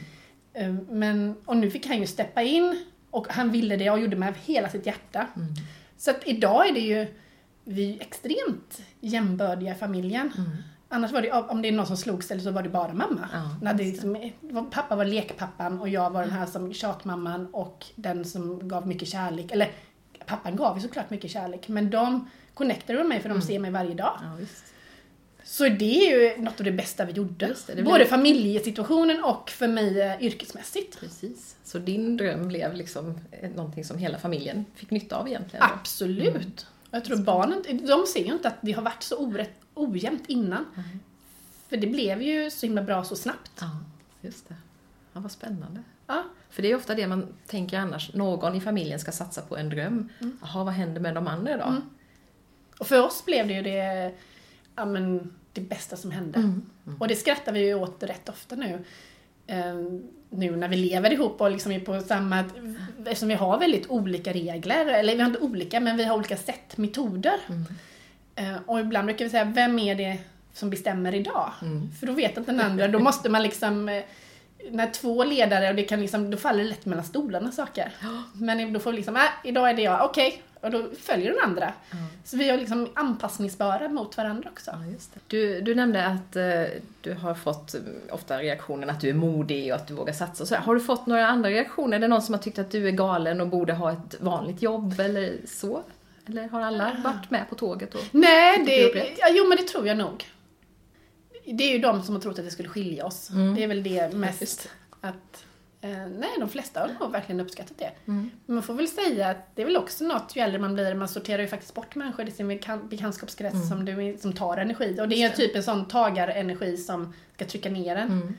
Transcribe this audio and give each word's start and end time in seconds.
Eh, 0.53 0.95
Men, 0.95 1.35
och 1.45 1.57
nu 1.57 1.71
fick 1.71 1.87
han 1.87 1.99
ju 2.01 2.07
steppa 2.07 2.43
in 2.43 2.85
och 3.11 3.27
han 3.29 3.51
ville 3.51 3.77
det 3.77 3.91
och 3.91 4.01
gjorde 4.01 4.17
med 4.17 4.35
hela 4.45 4.69
sitt 4.69 4.87
hjärta. 4.87 5.27
Mm. 5.37 5.49
Så 5.97 6.11
att 6.11 6.23
idag 6.27 6.69
är 6.69 6.73
det 6.73 6.81
ju, 6.81 7.07
vi 7.65 7.97
är 7.97 8.01
extremt 8.01 8.83
jämbördiga 9.01 9.73
i 9.73 9.79
familjen. 9.79 10.33
Mm. 10.39 10.51
Annars 10.89 11.13
var 11.13 11.23
det, 11.23 11.33
om 11.33 11.63
det 11.63 11.69
är 11.69 11.73
någon 11.73 11.87
som 11.87 11.97
slogs 11.97 12.31
eller 12.31 12.43
så 12.43 12.51
var 12.51 12.63
det 12.63 12.69
bara 12.69 12.93
mamma. 12.93 13.29
Ja, 13.33 13.57
När 13.63 13.75
det 13.75 13.85
liksom, 13.85 14.33
pappa 14.71 14.97
var 14.97 15.05
lekpappan 15.05 15.81
och 15.81 15.89
jag 15.89 16.11
var 16.11 16.21
den 16.23 16.31
här 16.33 16.47
som 16.47 16.73
tjatmamman 16.73 17.47
och 17.53 17.87
den 17.97 18.25
som 18.25 18.69
gav 18.69 18.87
mycket 18.89 19.09
kärlek. 19.09 19.51
Eller 19.53 19.71
pappan 20.27 20.57
gav 20.57 20.77
ju 20.77 20.83
såklart 20.83 21.11
mycket 21.11 21.31
kärlek 21.31 21.69
men 21.69 21.91
de 21.91 22.31
connectade 22.55 22.99
med 22.99 23.07
mig 23.09 23.21
för 23.21 23.29
de 23.29 23.35
Mm. 23.35 23.47
ser 23.47 23.59
mig 23.59 23.71
varje 23.71 23.95
dag. 23.95 24.19
Ja. 24.23 24.47
Så 25.45 25.69
det 25.69 26.07
är 26.13 26.19
ju 26.37 26.43
något 26.43 26.61
av 26.61 26.65
det 26.65 26.73
bästa 26.73 27.05
vi 27.05 27.13
gjorde. 27.13 27.47
Det, 27.47 27.55
det 27.67 27.75
blir- 27.75 27.85
Både 27.85 28.07
familjesituationen 28.07 29.25
och 29.25 29.51
för 29.51 29.69
mig 29.69 30.01
eh, 30.01 30.23
yrkesmässigt. 30.23 31.01
Precis. 31.01 31.57
Så 31.65 31.79
din 31.79 32.17
dröm 32.17 32.49
blev 32.49 32.75
liksom 32.75 33.19
eh, 33.31 33.51
någonting 33.51 33.85
som 33.85 33.99
hela 33.99 34.19
familjen 34.19 34.65
fick 34.75 34.91
nytta 34.91 35.17
av 35.17 35.29
egentligen? 35.29 35.65
Absolut. 35.81 36.67
Och 36.67 36.80
Jag 36.91 37.05
tror 37.05 37.17
barnen, 37.17 37.63
de 37.87 38.07
ser 38.07 38.25
ju 38.25 38.33
inte 38.33 38.49
att 38.49 38.59
det 38.61 38.73
har 38.73 38.83
varit 38.83 39.03
så 39.03 39.17
orätt, 39.17 39.53
ojämnt 39.75 40.27
innan. 40.27 40.65
Mm. 40.75 41.01
För 41.69 41.77
det 41.77 41.87
blev 41.87 42.23
ju 42.23 42.51
så 42.51 42.67
himla 42.67 42.83
bra 42.83 43.05
så 43.05 43.17
snabbt. 43.17 43.53
Ja, 43.61 43.71
just 44.21 44.49
det. 44.49 44.55
Ja, 45.13 45.21
vad 45.21 45.33
spännande. 45.33 45.83
Ja. 46.07 46.25
För 46.51 46.63
det 46.63 46.71
är 46.71 46.77
ofta 46.77 46.95
det 46.95 47.07
man 47.07 47.27
tänker 47.47 47.79
annars. 47.79 48.15
Någon 48.15 48.55
i 48.55 48.61
familjen 48.61 49.01
ska 49.01 49.13
satsa 49.13 49.43
på 49.43 49.57
en 49.57 49.69
dröm. 49.69 50.09
Mm. 50.21 50.39
Jaha, 50.43 50.65
vad 50.65 50.75
händer 50.75 51.01
med 51.01 51.15
de 51.15 51.29
andra 51.29 51.57
då? 51.57 51.65
Mm. 51.65 51.83
Och 52.79 52.87
för 52.87 53.03
oss 53.03 53.25
blev 53.25 53.49
det 53.49 53.55
ju 53.55 53.63
det, 53.63 54.13
ja, 54.77 54.85
men, 54.85 55.35
det 55.53 55.61
bästa 55.61 55.97
som 55.97 56.11
hände. 56.11 56.39
Mm. 56.39 56.63
Och 56.99 57.09
det 57.09 57.17
skrattar 57.17 57.53
vi 57.53 57.67
ju 57.67 57.75
åt 57.75 58.03
rätt 58.03 58.29
ofta 58.29 58.57
nu. 58.57 58.85
Ehm, 59.47 60.09
nu 60.31 60.57
när 60.57 60.69
vi 60.69 60.77
lever 60.77 61.13
ihop 61.13 61.41
och 61.41 61.51
liksom 61.51 61.73
är 61.73 61.81
på 61.81 62.01
samma... 62.01 62.45
Eftersom 62.99 63.29
vi 63.29 63.35
har 63.35 63.59
väldigt 63.59 63.91
olika 63.91 64.33
regler, 64.33 64.87
eller 64.87 65.15
vi 65.15 65.21
har 65.21 65.29
inte 65.29 65.41
olika, 65.41 65.81
men 65.81 65.97
vi 65.97 66.05
har 66.05 66.17
olika 66.17 66.37
sätt, 66.37 66.77
metoder. 66.77 67.39
Mm. 67.49 67.65
Eh, 68.35 68.61
och 68.67 68.81
ibland 68.81 69.07
brukar 69.07 69.25
vi 69.25 69.31
säga, 69.31 69.45
vem 69.45 69.79
är 69.79 69.95
det 69.95 70.19
som 70.53 70.71
bestämmer 70.71 71.15
idag? 71.15 71.53
Mm. 71.63 71.91
För 72.01 72.07
då 72.07 72.13
vet 72.13 72.37
inte 72.37 72.53
den 72.53 72.61
andra, 72.71 72.89
då 72.89 72.99
måste 72.99 73.29
man 73.29 73.43
liksom 73.43 73.89
eh, 73.89 74.03
när 74.71 74.91
två 74.91 75.25
ledare, 75.25 75.69
och 75.69 75.75
det 75.75 75.83
kan 75.83 76.01
liksom, 76.01 76.31
då 76.31 76.37
faller 76.37 76.63
det 76.63 76.69
lätt 76.69 76.87
mellan 76.87 77.05
stolarna 77.05 77.53
saker. 77.53 77.93
Men 78.33 78.73
då 78.73 78.81
får 78.81 78.91
vi 78.91 78.97
liksom, 78.97 79.17
äh, 79.17 79.23
idag 79.45 79.71
är 79.71 79.75
det 79.75 79.83
jag, 79.83 80.05
okej. 80.05 80.43
Och 80.61 80.71
då 80.71 80.85
följer 81.01 81.33
den 81.33 81.41
andra. 81.45 81.73
Ja. 81.91 81.97
Så 82.25 82.37
vi 82.37 82.49
är 82.49 82.59
liksom 82.59 82.89
anpassningsbara 82.95 83.89
mot 83.89 84.17
varandra 84.17 84.51
också. 84.53 84.71
Ja. 84.71 85.19
Du, 85.27 85.61
du 85.61 85.75
nämnde 85.75 86.07
att 86.07 86.37
eh, 86.37 86.63
du 87.01 87.15
har 87.15 87.35
fått 87.35 87.75
eh, 87.75 87.81
ofta 88.11 88.39
reaktionen 88.39 88.91
att 88.91 89.01
du 89.01 89.09
är 89.09 89.15
modig 89.15 89.73
och 89.73 89.77
att 89.77 89.89
du 89.89 89.95
vågar 89.95 90.13
satsa. 90.13 90.47
Så, 90.47 90.55
har 90.55 90.75
du 90.75 90.81
fått 90.81 91.07
några 91.07 91.27
andra 91.27 91.51
reaktioner? 91.51 91.97
Är 91.97 92.01
det 92.01 92.09
någon 92.09 92.23
som 92.23 92.35
har 92.35 92.43
tyckt 92.43 92.59
att 92.59 92.71
du 92.71 92.89
är 92.89 92.93
galen 92.93 93.41
och 93.41 93.47
borde 93.47 93.73
ha 93.73 93.93
ett 93.93 94.21
vanligt 94.21 94.63
jobb 94.63 95.01
eller 95.01 95.37
så? 95.47 95.83
Eller 96.27 96.49
har 96.49 96.61
alla 96.61 96.97
varit 97.05 97.31
med 97.31 97.49
på 97.49 97.55
tåget? 97.55 97.95
Och... 97.95 98.03
Nej, 98.11 98.65
det, 98.67 98.93
ja, 99.19 99.27
jo 99.31 99.49
men 99.49 99.57
det 99.57 99.63
tror 99.63 99.87
jag 99.87 99.97
nog. 99.97 100.25
Det 101.53 101.65
är 101.65 101.73
ju 101.73 101.79
de 101.79 102.03
som 102.03 102.15
har 102.15 102.23
trott 102.23 102.39
att 102.39 102.45
det 102.45 102.51
skulle 102.51 102.69
skilja 102.69 103.07
oss. 103.07 103.31
Mm. 103.31 103.55
Det 103.55 103.65
är 103.65 103.69
väl 103.69 103.83
det 103.83 104.15
mest 104.15 104.41
Just 104.41 104.69
att 105.01 105.45
eh, 105.81 105.91
nej, 105.91 106.31
de 106.41 106.49
flesta 106.49 106.81
har 106.81 106.89
nog 107.01 107.13
verkligen 107.13 107.41
uppskattat 107.41 107.79
det. 107.79 107.91
Mm. 108.07 108.31
Man 108.47 108.63
får 108.63 108.75
väl 108.75 108.89
säga 108.89 109.29
att 109.29 109.57
det 109.57 109.63
är 109.63 109.67
väl 109.67 109.77
också 109.77 110.05
något, 110.05 110.37
ju 110.37 110.41
äldre 110.43 110.59
man 110.59 110.75
blir, 110.75 110.95
man 110.95 111.09
sorterar 111.09 111.43
ju 111.43 111.49
faktiskt 111.49 111.75
bort 111.75 111.95
människor 111.95 112.29
i 112.29 112.31
sin 112.31 112.51
bekan- 112.51 112.89
bekantskapskrets 112.89 113.55
Mm. 113.55 113.69
som, 113.69 113.85
du, 113.85 114.19
som 114.21 114.33
tar 114.33 114.57
energi. 114.57 115.01
Och 115.01 115.09
det 115.09 115.23
är 115.23 115.29
det. 115.31 115.37
typ 115.37 115.57
en 115.57 115.63
sån 115.63 115.85
tagarenergi 115.89 116.77
som 116.77 117.15
ska 117.35 117.45
trycka 117.45 117.71
ner 117.71 117.97
en. 117.97 118.09
Mm. 118.13 118.35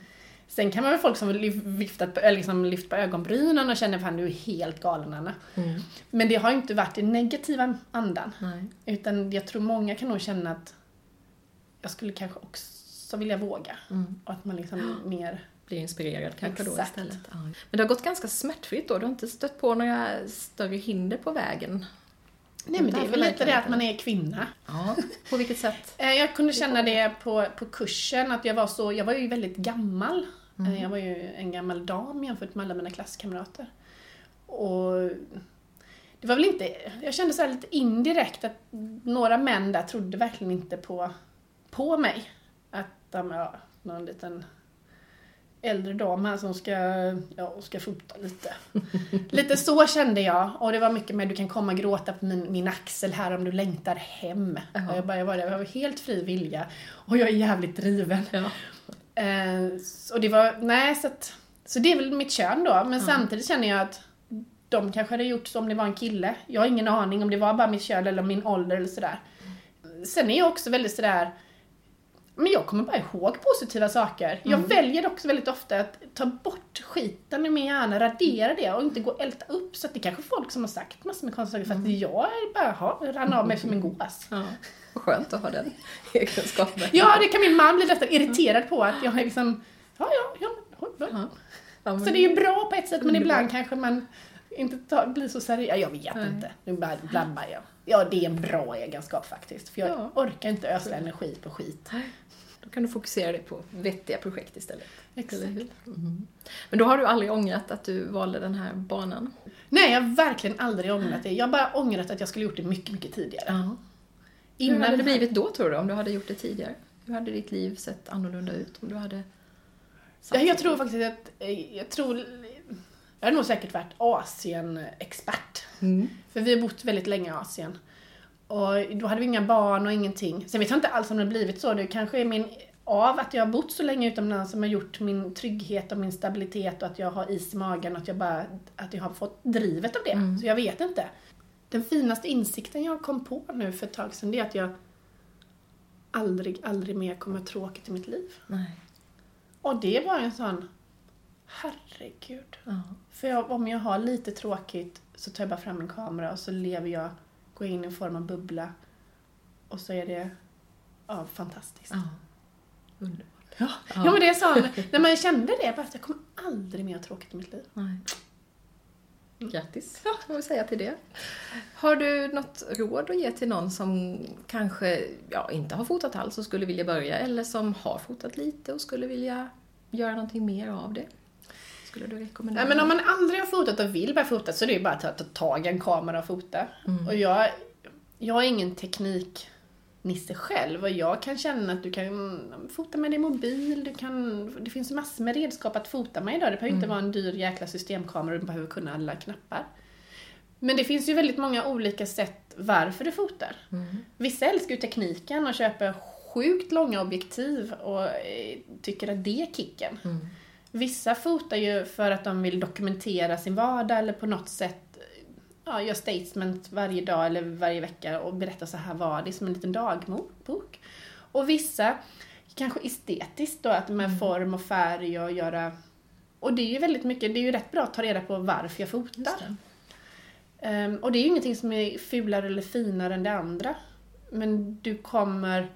Sen 0.48 0.70
kan 0.70 0.82
man 0.82 0.92
väl 0.92 1.00
folk 1.00 1.16
som 1.16 1.28
har 1.28 1.34
lyf- 1.34 1.76
viftat 1.76 2.14
på, 2.14 2.20
liksom 2.30 2.64
lyft 2.64 2.88
på 2.90 2.96
ögonbrynen 2.96 3.70
och 3.70 3.76
känner 3.76 3.98
fan 3.98 4.16
du 4.16 4.24
är 4.26 4.30
helt 4.30 4.80
galen 4.80 5.14
Anna. 5.14 5.32
Mm. 5.54 5.80
Men 6.10 6.28
det 6.28 6.34
har 6.36 6.50
ju 6.50 6.56
inte 6.56 6.74
varit 6.74 6.98
i 6.98 7.02
negativa 7.02 7.74
andan. 7.90 8.32
Nej. 8.38 8.64
Utan 8.86 9.32
jag 9.32 9.46
tror 9.46 9.62
många 9.62 9.94
kan 9.94 10.08
nog 10.08 10.20
känna 10.20 10.50
att 10.50 10.74
jag 11.82 11.90
skulle 11.90 12.12
kanske 12.12 12.38
också 12.38 12.71
vilja 13.16 13.36
våga. 13.36 13.76
Mm. 13.90 14.20
Och 14.24 14.32
att 14.32 14.44
man 14.44 14.56
liksom 14.56 15.00
mer... 15.04 15.46
Blir 15.66 15.78
inspirerad 15.78 16.36
kanske 16.38 16.64
då 16.64 16.70
Exakt. 16.70 16.88
istället. 16.88 17.18
Ja. 17.30 17.38
Men 17.42 17.52
det 17.70 17.78
har 17.82 17.88
gått 17.88 18.02
ganska 18.04 18.28
smärtfritt 18.28 18.88
då? 18.88 18.98
Du 18.98 19.04
har 19.06 19.10
inte 19.12 19.28
stött 19.28 19.60
på 19.60 19.74
några 19.74 20.28
större 20.28 20.76
hinder 20.76 21.16
på 21.16 21.30
vägen? 21.30 21.84
Nej 22.66 22.82
men 22.82 22.90
det 22.90 23.00
är 23.00 23.08
väl 23.08 23.20
lite 23.20 23.44
det 23.44 23.56
att 23.58 23.68
man 23.68 23.82
är 23.82 23.96
kvinna. 23.98 24.46
Ja. 24.66 24.96
På 25.30 25.36
vilket 25.36 25.58
sätt? 25.58 25.94
Eh, 25.98 26.12
Jag 26.12 26.34
kunde 26.36 26.52
känna 26.52 26.82
det 26.82 27.12
på, 27.22 27.46
på 27.58 27.64
kursen, 27.66 28.32
att 28.32 28.44
jag 28.44 28.54
var 28.54 28.66
så, 28.66 28.92
jag 28.92 29.04
var 29.04 29.12
ju 29.12 29.28
väldigt 29.28 29.56
gammal. 29.56 30.26
Mm. 30.58 30.72
Eh, 30.72 30.82
Jag 30.82 30.88
var 30.88 30.96
ju 30.96 31.30
en 31.36 31.50
gammal 31.50 31.86
dam 31.86 32.24
jämfört 32.24 32.54
med 32.54 32.64
alla 32.64 32.74
mina 32.74 32.90
klasskamrater. 32.90 33.66
Och 34.46 34.92
det 36.20 36.26
var 36.28 36.34
väl 36.34 36.44
inte, 36.44 36.76
jag 37.02 37.14
kände 37.14 37.34
så 37.34 37.42
här 37.42 37.48
lite 37.48 37.76
indirekt 37.76 38.44
att 38.44 38.56
några 39.04 39.38
män 39.38 39.72
där 39.72 39.82
trodde 39.82 40.16
verkligen 40.16 40.50
inte 40.50 40.76
på, 40.76 41.10
på 41.70 41.96
mig. 41.98 42.30
De, 43.12 43.30
ja, 43.30 43.54
någon 43.82 44.04
liten 44.04 44.44
äldre 45.62 45.92
dam 45.92 46.24
här 46.24 46.36
som 46.36 46.54
ska, 46.54 46.70
ja, 47.36 47.54
ska 47.60 47.80
fota 47.80 48.14
lite. 48.22 48.54
lite 49.30 49.56
så 49.56 49.86
kände 49.86 50.20
jag. 50.20 50.50
Och 50.60 50.72
det 50.72 50.78
var 50.78 50.90
mycket 50.90 51.16
med 51.16 51.28
du 51.28 51.34
kan 51.34 51.48
komma 51.48 51.72
och 51.72 51.78
gråta 51.78 52.12
på 52.12 52.24
min, 52.24 52.52
min 52.52 52.68
axel 52.68 53.12
här 53.12 53.34
om 53.34 53.44
du 53.44 53.52
längtar 53.52 53.94
hem. 53.94 54.58
Jaha. 54.72 54.90
Och 54.90 54.96
jag, 54.96 55.06
bara, 55.06 55.18
jag 55.18 55.24
var 55.24 55.36
där, 55.36 55.50
jag 55.50 55.58
var 55.58 55.64
helt 55.64 56.00
fri 56.00 56.24
vilja. 56.24 56.66
Och 56.90 57.16
jag 57.18 57.28
är 57.28 57.32
jävligt 57.32 57.76
driven. 57.76 58.22
Ja. 58.30 58.44
Eh, 59.22 59.68
och 60.12 60.20
det 60.20 60.28
var, 60.28 60.56
nej 60.60 60.94
så 60.94 61.06
att, 61.06 61.32
så 61.64 61.78
det 61.78 61.92
är 61.92 61.96
väl 61.96 62.12
mitt 62.12 62.32
kön 62.32 62.64
då. 62.64 62.84
Men 62.84 62.92
Ja. 62.92 63.00
samtidigt 63.06 63.48
känner 63.48 63.68
jag 63.68 63.80
att 63.80 64.00
de 64.68 64.92
kanske 64.92 65.14
hade 65.14 65.24
gjort 65.24 65.46
så 65.48 65.58
om 65.58 65.68
det 65.68 65.74
var 65.74 65.84
en 65.84 65.94
kille. 65.94 66.34
Jag 66.46 66.60
har 66.60 66.68
ingen 66.68 66.88
aning 66.88 67.22
om 67.22 67.30
det 67.30 67.36
var 67.36 67.54
bara 67.54 67.66
mitt 67.68 67.82
kön 67.82 68.06
eller 68.06 68.22
min 68.22 68.46
ålder 68.46 68.76
eller 68.76 68.86
sådär. 68.88 69.20
Sen 70.06 70.30
är 70.30 70.38
jag 70.38 70.48
också 70.48 70.70
väldigt 70.70 70.94
sådär 70.94 71.30
men 72.34 72.52
jag 72.52 72.66
kommer 72.66 72.82
bara 72.82 72.96
ihåg 72.96 73.36
positiva 73.40 73.88
saker. 73.88 74.40
Jag 74.42 74.58
Mm. 74.58 74.68
väljer 74.68 75.06
också 75.06 75.28
väldigt 75.28 75.48
ofta 75.48 75.80
att 75.80 75.98
ta 76.14 76.26
bort 76.26 76.82
skiten 76.84 77.46
ur 77.46 77.50
min 77.50 77.64
hjärna, 77.66 78.00
radera 78.00 78.54
det 78.54 78.72
och 78.72 78.82
inte 78.82 79.00
gå 79.00 79.10
och 79.10 79.20
älta 79.20 79.44
upp. 79.52 79.76
Så 79.76 79.86
att 79.86 79.94
det 79.94 79.98
är 80.00 80.02
kanske 80.02 80.22
folk 80.22 80.50
som 80.50 80.62
har 80.62 80.68
sagt 80.68 81.04
massor 81.04 81.26
med 81.26 81.34
konstiga 81.34 81.64
saker 81.64 81.74
för 81.74 81.82
att 81.90 81.98
jag 81.98 82.24
är 82.24 82.54
bara, 82.54 82.70
ha, 82.72 83.00
rann 83.12 83.32
av 83.32 83.48
mig 83.48 83.56
som 83.58 83.70
en 83.72 83.80
gås. 83.80 84.26
Ja. 84.30 84.42
Skönt 84.94 85.32
att 85.32 85.42
ha 85.42 85.50
den 85.50 85.72
egenskapen. 86.14 86.82
Ja, 86.92 87.16
det 87.20 87.28
kan 87.28 87.40
min 87.40 87.56
man 87.56 87.76
bli 87.76 87.84
nästan 87.86 88.08
irriterad 88.08 88.68
på 88.68 88.82
att 88.84 88.94
jag 89.04 89.18
är 89.20 89.24
liksom, 89.24 89.64
ja, 89.98 90.08
ja, 90.10 90.36
ja. 90.40 90.48
ja. 90.80 90.88
Ja. 90.98 91.06
Ja, 91.84 91.92
men- 91.92 92.00
Så 92.04 92.10
det 92.10 92.18
är 92.24 92.28
ju 92.28 92.34
bra 92.34 92.64
på 92.70 92.76
ett 92.76 92.88
sätt, 92.88 93.02
men 93.02 93.08
Underbart. 93.16 93.22
ibland 93.22 93.50
kanske 93.50 93.76
man 93.76 94.06
inte 94.50 94.76
tar, 94.78 95.06
blir 95.06 95.28
så 95.28 95.40
seriös. 95.40 95.78
Jag 95.80 95.90
vet 95.90 96.14
Nej. 96.14 96.28
inte. 96.28 96.50
Nu 96.64 96.72
bara 96.72 96.96
blabbar 97.10 97.44
jag. 97.52 97.62
Ja, 97.84 98.04
det 98.04 98.16
är 98.16 98.30
en 98.30 98.40
bra 98.40 98.76
egenskap 98.76 99.26
faktiskt. 99.26 99.68
För 99.68 99.80
jag 99.80 99.90
Ja. 99.90 100.10
orkar 100.14 100.48
inte 100.48 100.74
ösla 100.76 100.96
energi 100.96 101.36
på 101.42 101.50
skit. 101.50 101.90
Då 102.60 102.70
kan 102.70 102.82
du 102.82 102.88
fokusera 102.88 103.32
dig 103.32 103.40
på 103.42 103.62
vettiga 103.70 104.18
projekt 104.18 104.56
istället. 104.56 104.86
Exakt. 105.14 105.42
Hur? 105.42 105.66
Mm. 105.86 106.26
Men 106.70 106.78
då 106.78 106.84
har 106.84 106.98
du 106.98 107.06
aldrig 107.06 107.32
ångrat 107.32 107.70
att 107.70 107.84
du 107.84 108.04
valde 108.04 108.38
den 108.38 108.54
här 108.54 108.72
banan? 108.74 109.32
Nej, 109.68 109.92
jag 109.92 110.00
har 110.00 110.16
verkligen 110.16 110.60
aldrig 110.60 110.92
ångrat 110.92 111.22
det. 111.22 111.30
Jag 111.32 111.46
har 111.46 111.52
bara 111.52 111.72
ångrat 111.74 112.10
att 112.10 112.20
jag 112.20 112.28
skulle 112.28 112.44
gjort 112.44 112.56
det 112.56 112.62
mycket, 112.62 112.92
mycket 112.92 113.12
tidigare. 113.14 113.44
Ja. 113.48 113.76
Hur 114.58 114.66
Innan 114.66 114.82
hade 114.82 114.96
det 114.96 115.02
blivit 115.02 115.30
då 115.34 115.50
tror 115.50 115.70
du, 115.70 115.76
om 115.76 115.86
du 115.86 115.94
hade 115.94 116.10
gjort 116.10 116.28
det 116.28 116.34
tidigare? 116.34 116.74
Hur 117.06 117.14
hade 117.14 117.30
ditt 117.30 117.50
liv 117.50 117.76
sett 117.76 118.08
annorlunda 118.08 118.52
ut 118.52 118.78
om 118.82 118.88
du 118.88 118.94
hade 118.94 119.22
Ja, 120.32 120.40
jag 120.40 120.58
tror 120.58 120.76
faktiskt 120.76 121.04
att, 121.12 121.32
eh, 121.38 121.76
jag 121.76 121.88
tror, 121.88 122.18
jag 123.20 123.26
hade 123.26 123.36
nog 123.36 123.46
säkert 123.46 123.74
varit 123.74 123.92
Asien-expert. 123.98 125.61
Mm. 125.82 126.08
För 126.32 126.40
vi 126.40 126.54
har 126.54 126.62
bott 126.62 126.84
väldigt 126.84 127.06
länge 127.06 127.30
i 127.30 127.32
Asien. 127.32 127.78
Och 128.46 128.96
då 128.96 129.06
hade 129.06 129.20
vi 129.20 129.26
inga 129.26 129.42
barn 129.42 129.86
och 129.86 129.92
ingenting. 129.92 130.48
Sen 130.48 130.60
vet 130.60 130.70
jag 130.70 130.76
inte 130.76 130.88
alls 130.88 131.10
om 131.10 131.16
det 131.16 131.22
har 131.22 131.30
blivit 131.30 131.60
så. 131.60 131.74
Det 131.74 131.86
kanske 131.86 132.20
är 132.20 132.24
min 132.24 132.44
av 132.84 133.18
att 133.18 133.34
jag 133.34 133.46
har 133.46 133.52
bott 133.52 133.72
så 133.72 133.82
länge 133.82 134.08
utomlands 134.08 134.50
som 134.50 134.62
har 134.62 134.70
gjort 134.70 135.00
min 135.00 135.34
trygghet 135.34 135.92
och 135.92 135.98
min 135.98 136.12
stabilitet 136.12 136.82
och 136.82 136.88
att 136.88 136.98
jag 136.98 137.10
har 137.10 137.30
is 137.30 137.54
i 137.54 137.56
magen 137.56 137.92
och 137.92 137.98
att 137.98 138.08
jag 138.08 138.16
bara, 138.16 138.44
att 138.76 138.94
jag 138.94 139.02
har 139.02 139.14
fått 139.14 139.40
drivet 139.42 139.96
av 139.96 140.02
det. 140.04 140.12
Mm. 140.12 140.38
Så 140.38 140.46
jag 140.46 140.54
vet 140.54 140.80
inte. 140.80 141.08
Den 141.68 141.84
finaste 141.84 142.28
insikten 142.28 142.84
jag 142.84 143.02
kom 143.02 143.24
på 143.24 143.44
nu 143.54 143.72
för 143.72 143.86
ett 143.86 143.92
tag 143.92 144.14
sedan 144.14 144.30
det 144.30 144.38
är 144.38 144.44
att 144.44 144.54
jag 144.54 144.70
aldrig, 146.10 146.60
aldrig 146.62 146.96
mer 146.96 147.14
kommer 147.14 147.38
ha 147.38 147.46
tråkigt 147.46 147.88
i 147.88 147.92
mitt 147.92 148.06
liv. 148.06 148.32
Nej. 148.46 148.70
Och 149.62 149.80
det 149.80 150.06
var 150.06 150.18
en 150.18 150.32
sån, 150.32 150.68
herregud. 151.46 152.56
Ja. 152.64 152.82
För 153.10 153.28
jag, 153.28 153.50
om 153.50 153.68
jag 153.68 153.78
har 153.78 153.98
lite 153.98 154.30
tråkigt 154.30 155.00
så 155.22 155.30
tar 155.30 155.44
jag 155.44 155.48
bara 155.48 155.60
fram 155.60 155.80
en 155.80 155.88
kamera 155.88 156.32
och 156.32 156.38
så 156.38 156.50
lever 156.50 156.88
jag, 156.88 157.10
går 157.54 157.66
in 157.66 157.84
i 157.84 157.86
en 157.86 157.92
form 157.92 158.16
av 158.16 158.26
bubbla. 158.26 158.72
Och 159.68 159.80
så 159.80 159.92
är 159.92 160.06
det, 160.06 160.30
ja, 161.06 161.26
fantastiskt. 161.32 161.92
ja. 161.94 162.02
Underbart. 162.98 163.26
Ja, 163.56 163.68
ja. 163.94 164.04
men 164.04 164.20
det 164.20 164.28
är 164.28 164.34
så, 164.34 164.54
när 164.92 165.00
man 165.00 165.16
kände 165.16 165.56
det, 165.60 165.76
bara 165.76 165.86
att 165.86 165.94
jag 165.94 166.02
kommer 166.02 166.22
aldrig 166.34 166.84
mer 166.84 166.94
ha 166.94 167.02
tråkigt 167.02 167.34
i 167.34 167.36
mitt 167.36 167.52
liv. 167.52 167.62
Nej. 167.74 167.98
Grattis, 169.38 170.02
får 170.26 170.36
vi 170.36 170.42
säga 170.42 170.64
till 170.64 170.78
det. 170.78 170.94
Har 171.74 171.96
du 171.96 172.28
något 172.28 172.62
råd 172.70 173.10
att 173.10 173.20
ge 173.20 173.32
till 173.32 173.48
någon 173.48 173.70
som 173.70 174.20
kanske 174.46 175.08
ja, 175.30 175.50
inte 175.50 175.74
har 175.74 175.84
fotat 175.84 176.16
alls 176.16 176.38
och 176.38 176.44
skulle 176.44 176.66
vilja 176.66 176.84
börja, 176.84 177.18
eller 177.18 177.44
som 177.44 177.74
har 177.74 177.98
fotat 177.98 178.36
lite 178.36 178.72
och 178.72 178.80
skulle 178.80 179.06
vilja 179.06 179.50
göra 179.90 180.12
någonting 180.12 180.46
mer 180.46 180.68
av 180.68 180.92
det? 180.92 181.06
Skulle 181.92 182.06
du 182.06 182.18
rekommendera? 182.18 182.64
Nej, 182.64 182.76
men 182.76 182.82
om 182.82 182.88
man 182.88 183.00
aldrig 183.06 183.40
har 183.40 183.46
fotat 183.46 183.80
och 183.80 183.94
vill 183.94 184.14
börja 184.14 184.24
fota 184.24 184.52
så 184.52 184.64
är 184.64 184.66
det 184.66 184.72
ju 184.72 184.82
bara 184.82 184.94
att 184.94 185.00
ta, 185.00 185.10
ta 185.12 185.24
tag 185.24 185.66
i 185.66 185.68
en 185.68 185.80
kamera 185.80 186.18
och 186.18 186.26
fota. 186.26 186.66
Mm. 186.88 187.06
Och 187.06 187.14
jag, 187.14 187.48
jag 188.18 188.44
är 188.44 188.48
ingen 188.48 188.74
tekniknisse 188.74 190.34
själv 190.34 190.82
och 190.82 190.90
jag 190.90 191.22
kan 191.22 191.38
känna 191.38 191.72
att 191.72 191.82
du 191.82 191.90
kan 191.90 192.40
fota 192.74 192.98
med 192.98 193.10
din 193.10 193.20
mobil, 193.20 193.84
du 193.84 193.94
kan, 193.94 194.50
det 194.64 194.70
finns 194.70 194.90
massor 194.90 195.24
med 195.24 195.34
redskap 195.36 195.76
att 195.76 195.88
fota 195.88 196.20
med 196.20 196.36
idag. 196.36 196.52
Det 196.52 196.56
behöver 196.56 196.76
inte 196.76 196.86
Mm. 196.86 196.88
vara 196.88 196.98
en 196.98 197.12
dyr 197.12 197.32
jäkla 197.32 197.66
systemkamera, 197.66 198.38
du 198.38 198.46
behöver 198.46 198.66
kunna 198.66 198.94
alla 198.94 199.14
knappar. 199.16 199.66
Men 200.58 200.76
det 200.76 200.84
finns 200.84 201.08
ju 201.08 201.14
väldigt 201.14 201.38
många 201.38 201.66
olika 201.66 202.06
sätt 202.06 202.54
varför 202.56 203.04
du 203.04 203.12
fotar. 203.12 203.56
Mm. 203.72 203.96
Vissa 204.16 204.46
älskar 204.46 204.70
ju 204.74 204.80
tekniken 204.80 205.46
och 205.46 205.54
köper 205.54 205.94
sjukt 206.34 206.72
långa 206.72 207.00
objektiv 207.00 207.72
och 207.72 208.02
eh, 208.02 208.58
tycker 208.82 209.12
att 209.12 209.24
det 209.24 209.42
är 209.42 209.46
kicken. 209.46 209.98
Mm. 210.04 210.26
Vissa 210.72 211.14
fotar 211.14 211.56
ju 211.56 211.84
för 211.84 212.10
att 212.10 212.24
de 212.24 212.42
vill 212.42 212.60
dokumentera 212.60 213.38
sin 213.38 213.54
vardag 213.54 213.98
eller 213.98 214.12
på 214.12 214.26
något 214.26 214.48
sätt 214.48 214.98
ja, 215.64 215.82
gör 215.82 215.94
statement 215.94 216.72
varje 216.72 217.04
dag 217.04 217.26
eller 217.26 217.42
varje 217.42 217.80
vecka 217.80 218.20
och 218.20 218.34
berättar 218.34 218.66
så 218.66 218.76
här 218.76 218.94
var 218.94 219.22
det 219.22 219.32
som 219.32 219.46
en 219.46 219.52
liten 219.52 219.72
dagbok. 219.72 220.80
Och 221.32 221.48
vissa 221.48 221.98
kanske 222.54 222.80
estetiskt 222.80 223.62
då, 223.62 223.68
att 223.68 223.88
med 223.88 224.18
form 224.18 224.54
och 224.54 224.62
färg 224.62 225.20
och 225.20 225.32
göra... 225.32 225.72
Och 226.40 226.54
det 226.54 226.62
är 226.62 226.72
ju 226.72 226.78
väldigt 226.78 227.04
mycket, 227.04 227.34
det 227.34 227.40
är 227.40 227.42
ju 227.42 227.52
rätt 227.52 227.70
bra 227.70 227.82
att 227.82 227.94
ta 227.94 228.02
reda 228.02 228.20
på 228.20 228.38
varför 228.38 228.80
jag 228.80 228.88
fotar. 228.88 229.24
det. 229.24 229.56
Ehm, 230.68 230.96
och 230.96 231.12
det 231.12 231.18
är 231.18 231.20
ju 231.20 231.28
ingenting 231.28 231.56
som 231.56 231.72
är 231.72 231.98
fulare 231.98 232.46
eller 232.46 232.62
finare 232.62 233.14
än 233.14 233.22
det 233.22 233.32
andra. 233.32 233.74
Men 234.30 234.80
du 234.82 234.98
kommer... 234.98 235.68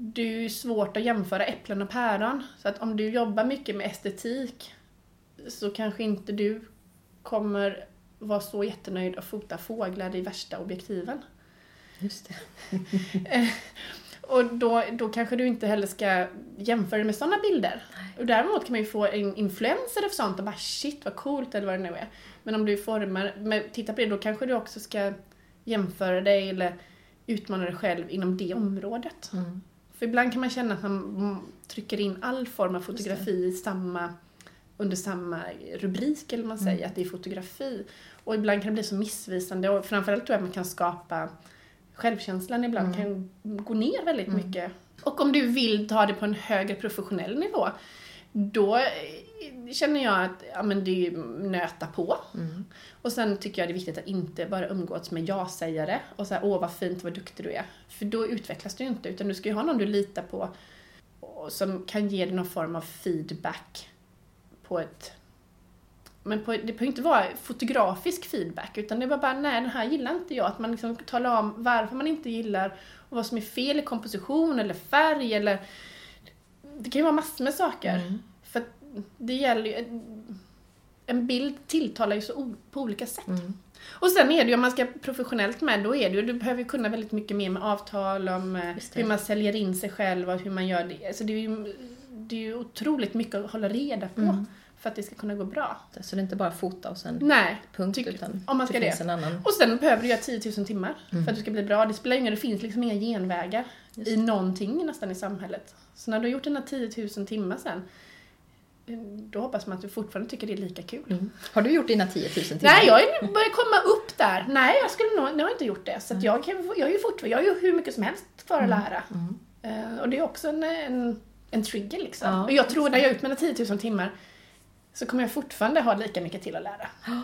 Det 0.00 0.44
är 0.44 0.48
svårt 0.48 0.96
att 0.96 1.02
jämföra 1.02 1.44
äpplen 1.44 1.82
och 1.82 1.90
päron. 1.90 2.42
Så 2.58 2.68
att 2.68 2.82
om 2.82 2.96
du 2.96 3.08
jobbar 3.08 3.44
mycket 3.44 3.76
med 3.76 3.86
estetik 3.86 4.74
så 5.48 5.70
kanske 5.70 6.02
inte 6.02 6.32
du 6.32 6.60
kommer 7.22 7.86
vara 8.18 8.40
så 8.40 8.64
jättenöjd 8.64 9.18
att 9.18 9.24
fota 9.24 9.58
fåglar 9.58 10.16
i 10.16 10.20
värsta 10.20 10.58
objektiven. 10.58 11.18
Just 11.98 12.28
det. 12.28 13.48
Och 14.20 14.44
då, 14.44 14.84
då 14.92 15.08
kanske 15.08 15.36
du 15.36 15.46
inte 15.46 15.66
heller 15.66 15.86
ska 15.86 16.26
jämföra 16.58 17.04
med 17.04 17.14
sådana 17.14 17.36
bilder. 17.42 17.82
Och 18.18 18.26
däremot 18.26 18.64
kan 18.64 18.72
man 18.72 18.80
ju 18.80 18.86
få 18.86 19.06
en 19.06 19.36
influencer 19.36 20.04
av 20.04 20.08
sånt 20.08 20.38
och 20.38 20.44
bara 20.44 20.56
shit 20.56 21.04
vad 21.04 21.16
coolt 21.16 21.54
eller 21.54 21.66
vad 21.66 21.74
det 21.74 21.90
nu 21.90 21.96
är. 21.96 22.08
Men 22.42 22.54
om 22.54 22.66
du 22.66 22.76
formar, 22.76 23.34
men 23.38 23.62
titta 23.72 23.92
på 23.92 24.00
det, 24.00 24.06
då 24.06 24.18
kanske 24.18 24.46
du 24.46 24.54
också 24.54 24.80
ska 24.80 25.12
jämföra 25.64 26.20
dig 26.20 26.48
eller 26.48 26.76
utmana 27.26 27.64
dig 27.64 27.74
själv 27.74 28.10
inom 28.10 28.36
det 28.36 28.54
området. 28.54 29.30
Mm. 29.32 29.60
För 29.98 30.06
ibland 30.06 30.32
kan 30.32 30.40
man 30.40 30.50
känna 30.50 30.74
att 30.74 30.82
man 30.82 31.16
mm, 31.16 31.36
trycker 31.66 32.00
in 32.00 32.18
all 32.22 32.46
form 32.46 32.74
av 32.74 32.80
fotografi 32.80 33.30
i 33.44 33.52
samma, 33.52 34.12
under 34.76 34.96
samma 34.96 35.40
rubrik, 35.78 36.32
eller 36.32 36.44
man 36.44 36.58
säger, 36.58 36.76
Mm. 36.78 36.88
att 36.88 36.94
det 36.94 37.00
är 37.02 37.04
fotografi. 37.08 37.84
Och 38.24 38.34
ibland 38.34 38.62
kan 38.62 38.70
det 38.70 38.74
bli 38.74 38.82
så 38.82 38.94
missvisande 38.94 39.68
och 39.70 39.84
framförallt 39.86 40.26
tror 40.26 40.34
jag 40.34 40.38
att 40.38 40.42
man 40.44 40.52
kan 40.52 40.64
skapa 40.64 41.28
självkänslan 41.94 42.64
ibland 42.64 42.96
kan 42.96 43.30
gå 43.42 43.74
ner 43.74 44.04
väldigt 44.04 44.28
Mm. 44.28 44.46
mycket. 44.46 44.72
Och 45.02 45.20
om 45.20 45.32
du 45.32 45.46
vill 45.46 45.88
ta 45.88 46.06
det 46.06 46.14
på 46.14 46.24
en 46.24 46.34
högre 46.34 46.74
professionell 46.74 47.38
nivå, 47.38 47.68
då 48.32 48.80
känner 49.72 50.04
jag 50.04 50.24
att 50.24 50.44
ja, 50.54 50.62
men 50.62 50.84
det 50.84 51.06
är 51.06 51.10
nöta 51.50 51.86
på. 51.86 52.18
Mm. 52.34 52.64
Och 53.02 53.12
sen 53.12 53.36
tycker 53.36 53.62
jag 53.62 53.68
det 53.68 53.72
är 53.72 53.74
viktigt 53.74 53.98
att 53.98 54.06
inte 54.06 54.46
bara 54.46 54.68
umgås 54.68 55.10
med 55.10 55.28
ja-sägare 55.28 56.00
och 56.16 56.26
säga 56.26 56.40
åh 56.42 56.60
vad 56.60 56.72
fint, 56.72 57.04
vad 57.04 57.14
duktig 57.14 57.46
du 57.46 57.52
är. 57.52 57.66
För 57.88 58.04
då 58.04 58.26
utvecklas 58.26 58.74
du 58.74 58.84
ju 58.84 58.90
inte, 58.90 59.08
utan 59.08 59.28
du 59.28 59.34
ska 59.34 59.48
ju 59.48 59.54
ha 59.54 59.62
någon 59.62 59.78
du 59.78 59.86
litar 59.86 60.22
på 60.22 60.48
som 61.48 61.84
kan 61.86 62.08
ge 62.08 62.24
dig 62.24 62.34
någon 62.34 62.46
form 62.46 62.76
av 62.76 62.80
feedback 62.80 63.88
på 64.62 64.80
ett 64.80 65.12
men 66.22 66.44
på, 66.44 66.52
det 66.52 66.58
behöver 66.58 66.86
inte 66.86 67.02
vara 67.02 67.24
fotografisk 67.42 68.24
feedback, 68.24 68.78
utan 68.78 69.00
det 69.00 69.06
var 69.06 69.18
bara 69.18 69.40
nej, 69.40 69.60
den 69.60 69.70
här 69.70 69.84
gillar 69.84 70.14
inte 70.14 70.34
jag. 70.34 70.46
Att 70.46 70.58
man 70.58 70.70
liksom 70.70 70.96
talar 70.96 71.38
om 71.38 71.54
varför 71.56 71.96
man 71.96 72.06
inte 72.06 72.30
gillar 72.30 72.68
och 73.08 73.16
vad 73.16 73.26
som 73.26 73.36
är 73.36 73.42
fel 73.42 73.78
i 73.78 73.82
komposition 73.82 74.58
eller 74.58 74.74
färg 74.74 75.34
eller... 75.34 75.58
Det 76.78 76.90
kan 76.90 76.98
ju 76.98 77.02
vara 77.02 77.12
massor 77.12 77.44
med 77.44 77.54
saker. 77.54 77.96
Mm. 77.96 78.22
Det 79.18 79.34
gäller 79.34 79.64
ju... 79.64 80.00
En 81.06 81.26
bild 81.26 81.54
tilltalar 81.66 82.16
ju 82.16 82.22
så 82.22 82.54
på 82.70 82.80
olika 82.80 83.06
sätt. 83.06 83.28
Mm. 83.28 83.54
Och 83.90 84.10
sen 84.10 84.30
är 84.30 84.44
det 84.44 84.48
ju, 84.48 84.54
om 84.54 84.60
man 84.60 84.70
ska 84.70 84.86
professionellt 85.02 85.60
med, 85.60 85.82
då 85.84 85.96
är 85.96 86.10
det 86.10 86.16
ju, 86.16 86.22
du 86.22 86.32
behöver 86.32 86.58
ju 86.58 86.64
kunna 86.68 86.88
väldigt 86.88 87.12
mycket 87.12 87.36
mer 87.36 87.50
med 87.50 87.62
avtal, 87.62 88.28
om 88.28 88.56
eh, 88.56 88.62
det. 88.62 89.00
hur 89.00 89.04
man 89.08 89.18
säljer 89.18 89.56
in 89.56 89.74
sig 89.74 89.90
själv 89.90 90.30
och 90.30 90.40
hur 90.40 90.50
man 90.50 90.66
gör 90.66 90.84
det. 90.84 91.06
Alltså 91.06 91.24
det 91.24 91.32
är 91.32 91.38
ju, 91.38 91.74
det 92.10 92.36
är 92.36 92.40
ju 92.40 92.54
otroligt 92.54 93.14
mycket 93.14 93.34
att 93.34 93.50
hålla 93.50 93.68
reda 93.68 94.08
på 94.08 94.20
Mm. 94.20 94.46
för 94.78 94.88
att 94.90 94.96
det 94.96 95.02
ska 95.02 95.14
kunna 95.14 95.34
gå 95.34 95.44
bra. 95.44 95.80
Så 96.00 96.16
det 96.16 96.20
är 96.20 96.22
inte 96.22 96.36
bara 96.36 96.50
fota 96.50 96.90
och 96.90 96.98
sen 96.98 97.18
Nej. 97.22 97.62
punkt, 97.76 97.94
tycker- 97.94 98.10
utan 98.12 98.44
om 98.46 98.58
man 98.58 98.66
ska 98.66 98.74
det 98.78 98.84
det. 98.84 98.90
finns 98.90 99.00
en 99.00 99.10
annan. 99.10 99.36
Och 99.44 99.52
sen 99.52 99.76
behöver 99.76 100.02
du 100.02 100.08
göra 100.08 100.20
10 100.20 100.40
000 100.56 100.66
timmar 100.66 100.94
Mm. 101.12 101.24
för 101.24 101.30
att 101.30 101.36
du 101.36 101.42
ska 101.42 101.50
bli 101.50 101.62
bra. 101.62 101.86
Det 101.86 101.94
spelar 101.94 102.16
ingen 102.16 102.34
det 102.34 102.40
finns 102.40 102.62
liksom 102.62 102.82
inga 102.82 102.94
genvägar 102.94 103.64
Just 103.94 104.10
i 104.10 104.16
någonting 104.16 104.86
nästan 104.86 105.10
i 105.10 105.14
samhället. 105.14 105.74
Så 105.94 106.10
när 106.10 106.18
du 106.20 106.24
har 106.26 106.32
gjort 106.32 106.44
dina 106.44 106.62
10 106.62 107.08
000 107.16 107.26
timmar 107.26 107.56
sen, 107.62 107.82
då 109.30 109.40
hoppas 109.40 109.66
man 109.66 109.76
att 109.76 109.82
du 109.82 109.88
fortfarande 109.88 110.30
tycker 110.30 110.46
det 110.46 110.52
är 110.52 110.56
lika 110.56 110.82
kul. 110.82 111.04
Mm. 111.10 111.30
Har 111.52 111.62
du 111.62 111.70
gjort 111.70 111.86
dina 111.86 112.06
10 112.06 112.22
000 112.22 112.30
timmar? 112.30 112.60
Nej, 112.62 112.86
jag 112.86 113.32
börjar 113.32 113.50
komma 113.50 113.92
upp 113.96 114.18
där. 114.18 114.46
Nej, 114.48 114.78
jag 114.82 114.90
skulle 114.90 115.08
nog, 115.16 115.40
jag 115.40 115.44
har 115.44 115.52
inte 115.52 115.64
gjort 115.64 115.86
det. 115.86 116.00
Så 116.00 116.16
att 116.16 116.22
jag, 116.22 116.44
kan, 116.44 116.72
jag 116.76 116.88
är 116.88 116.92
ju 116.92 116.98
fortfarande, 116.98 117.28
jag 117.28 117.38
har 117.38 117.44
ju 117.44 117.60
hur 117.60 117.72
mycket 117.72 117.94
som 117.94 118.02
helst 118.02 118.24
för 118.46 118.62
att 118.62 118.68
lära. 118.68 119.02
Mm. 119.10 119.38
Eh, 119.62 120.00
och 120.00 120.08
det 120.08 120.18
är 120.18 120.22
också 120.22 120.48
en, 120.48 120.62
en, 120.62 121.20
en 121.50 121.62
trigger 121.62 121.98
liksom. 121.98 122.28
Ja, 122.28 122.44
och 122.44 122.52
jag 122.52 122.68
tror 122.68 122.90
när 122.90 122.98
jag 122.98 123.10
är 123.10 123.14
ut 123.14 123.22
mina 123.22 123.36
10 123.36 123.66
000 123.68 123.78
timmar 123.78 124.12
så 124.94 125.06
kommer 125.06 125.22
jag 125.22 125.32
fortfarande 125.32 125.80
ha 125.80 125.94
lika 125.94 126.20
mycket 126.20 126.42
till 126.42 126.56
att 126.56 126.62
lära. 126.62 126.88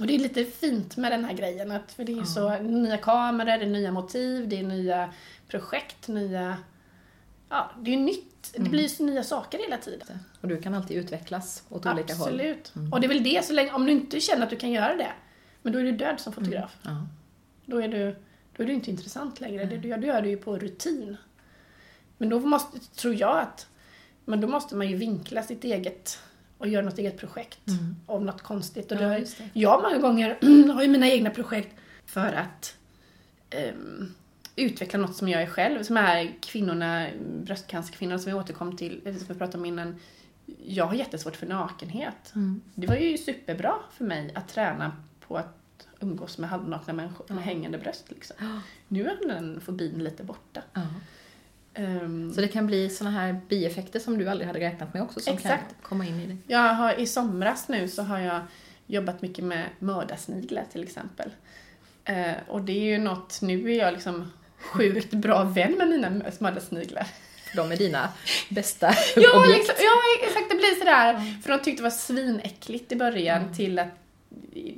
Och 0.00 0.06
det 0.06 0.14
är 0.14 0.18
lite 0.18 0.44
fint 0.44 0.96
med 0.96 1.12
den 1.12 1.24
här 1.24 1.32
grejen 1.32 1.70
att 1.70 1.92
för 1.92 2.04
det 2.04 2.18
är 2.18 2.24
så 2.24 2.58
nya 2.58 2.98
kameror, 2.98 3.58
det 3.58 3.64
är 3.64 3.66
nya 3.66 3.92
motiv, 3.92 4.48
det 4.48 4.58
är 4.58 4.62
nya 4.62 5.12
projekt, 5.48 6.08
nya... 6.08 6.56
Ja, 7.54 7.70
det 7.80 7.90
är 7.90 7.96
ju 7.96 8.00
nytt. 8.00 8.52
Mm. 8.54 8.64
Det 8.64 8.70
blir 8.70 8.82
ju 8.82 8.88
så 8.88 9.04
nya 9.04 9.22
saker 9.22 9.58
hela 9.58 9.78
tiden. 9.78 10.18
Och 10.40 10.48
du 10.48 10.60
kan 10.62 10.74
alltid 10.74 10.96
utvecklas 10.96 11.62
åt 11.68 11.86
olika 11.86 12.14
håll. 12.14 12.28
Absolut. 12.28 12.72
Och 12.92 13.00
det 13.00 13.06
är 13.06 13.08
väl 13.08 13.22
det, 13.22 13.44
så 13.44 13.52
länge, 13.52 13.72
om 13.72 13.86
du 13.86 13.92
inte 13.92 14.20
känner 14.20 14.42
att 14.42 14.50
du 14.50 14.56
kan 14.56 14.70
göra 14.70 14.96
det, 14.96 15.12
men 15.62 15.72
då 15.72 15.78
är 15.78 15.82
du 15.84 15.92
död 15.92 16.20
som 16.20 16.32
fotograf. 16.32 16.76
Ja. 16.82 17.06
Då, 17.66 17.82
är 17.82 17.88
du, 17.88 18.16
då 18.56 18.62
är 18.62 18.66
du 18.66 18.72
inte 18.72 18.90
intressant 18.90 19.40
längre. 19.40 19.64
Det 19.64 19.76
du 19.76 19.88
gör, 19.88 19.98
du 19.98 20.06
gör 20.06 20.22
det 20.22 20.28
ju 20.28 20.36
på 20.36 20.58
rutin. 20.58 21.16
Men 22.18 22.28
då 22.28 22.40
måste, 22.40 22.78
tror 22.80 23.14
jag 23.14 23.38
att, 23.38 23.66
men 24.24 24.40
då 24.40 24.48
måste 24.48 24.76
man 24.76 24.88
ju 24.88 24.96
vinkla 24.96 25.42
sitt 25.42 25.64
eget 25.64 26.18
och 26.58 26.68
göra 26.68 26.84
något 26.84 26.98
eget 26.98 27.18
projekt 27.18 27.60
om 28.06 28.26
något 28.26 28.42
konstigt. 28.42 28.92
Och 28.92 29.00
Ja, 29.00 29.08
det. 29.08 29.26
jag 29.52 29.82
många 29.82 29.98
gånger 29.98 30.38
har 30.74 30.82
ju 30.82 30.88
mina 30.88 31.08
egna 31.08 31.30
projekt 31.30 31.76
för 32.06 32.32
att 32.32 32.76
ehm, 33.50 34.14
utveckla 34.56 34.98
något 34.98 35.16
som 35.16 35.28
jag 35.28 35.42
är 35.42 35.46
själv. 35.46 35.82
Som 35.82 35.96
är 35.96 36.34
kvinnorna, 36.40 37.06
bröstcancerkvinnorna 37.42 38.18
som 38.18 38.32
vi 38.32 38.38
återkom 38.38 38.76
till, 38.76 39.00
som 39.04 39.26
vi 39.28 39.34
pratade 39.34 39.58
om 39.58 39.64
innan. 39.64 39.96
Jag 40.66 40.86
har 40.86 40.94
jättesvårt 40.94 41.36
för 41.36 41.46
nakenhet. 41.46 42.32
Mm. 42.34 42.60
Det 42.74 42.86
var 42.86 42.96
ju 42.96 43.18
superbra 43.18 43.74
för 43.92 44.04
mig 44.04 44.30
att 44.34 44.48
träna 44.48 44.92
på 45.20 45.36
att 45.36 45.86
umgås 46.00 46.38
med 46.38 46.50
halvnakna 46.50 46.92
människor 46.92 47.34
med 47.34 47.44
hängande 47.44 47.78
bröst. 47.78 48.10
Liksom. 48.10 48.60
Nu 48.88 49.06
är 49.08 49.28
den 49.28 49.60
fobin 49.60 50.04
lite 50.04 50.24
borta. 50.24 50.62
Ehm, 51.74 52.32
Så 52.32 52.40
det 52.40 52.48
kan 52.48 52.66
bli 52.66 52.90
såna 52.90 53.10
här 53.10 53.40
bieffekter 53.48 54.00
som 54.00 54.18
du 54.18 54.28
aldrig 54.28 54.46
hade 54.46 54.60
räknat 54.60 54.94
med 54.94 55.02
också 55.02 55.20
som 55.20 55.34
Exakt. 55.34 55.62
kan 55.68 55.74
komma 55.82 56.06
in 56.06 56.20
i 56.20 56.26
det. 56.26 56.36
jag 56.46 56.74
har, 56.74 56.92
I 57.00 57.06
somras 57.06 57.68
nu 57.68 57.88
så 57.88 58.02
har 58.02 58.18
jag 58.18 58.40
jobbat 58.86 59.22
mycket 59.22 59.44
med 59.44 59.66
mördarsniglar 59.78 60.64
till 60.72 60.82
exempel. 60.82 61.30
Eh, 62.04 62.32
och 62.48 62.62
det 62.62 62.72
är 62.72 62.84
ju 62.84 62.98
något, 62.98 63.38
nu 63.42 63.72
är 63.72 63.78
jag 63.78 63.92
liksom 63.92 64.32
sjukt 64.72 65.10
bra 65.10 65.44
vän 65.44 65.72
med 65.72 65.88
mina 65.88 66.10
mördarsniglar. 66.38 67.06
För 67.50 67.56
de 67.56 67.72
är 67.72 67.76
dina 67.76 68.08
bästa 68.48 68.94
Ja, 69.16 69.40
objekt. 69.40 69.58
liksom, 69.58 69.74
ja, 69.78 70.26
exakt. 70.28 70.50
Det 70.50 70.56
blir 70.56 70.78
sådär. 70.78 71.40
För 71.42 71.50
de 71.50 71.58
tyckte 71.58 71.80
det 71.82 71.82
var 71.82 71.90
svinäckligt 71.90 72.92
i 72.92 72.96
början 72.96 73.54
till 73.54 73.78
att 73.78 73.88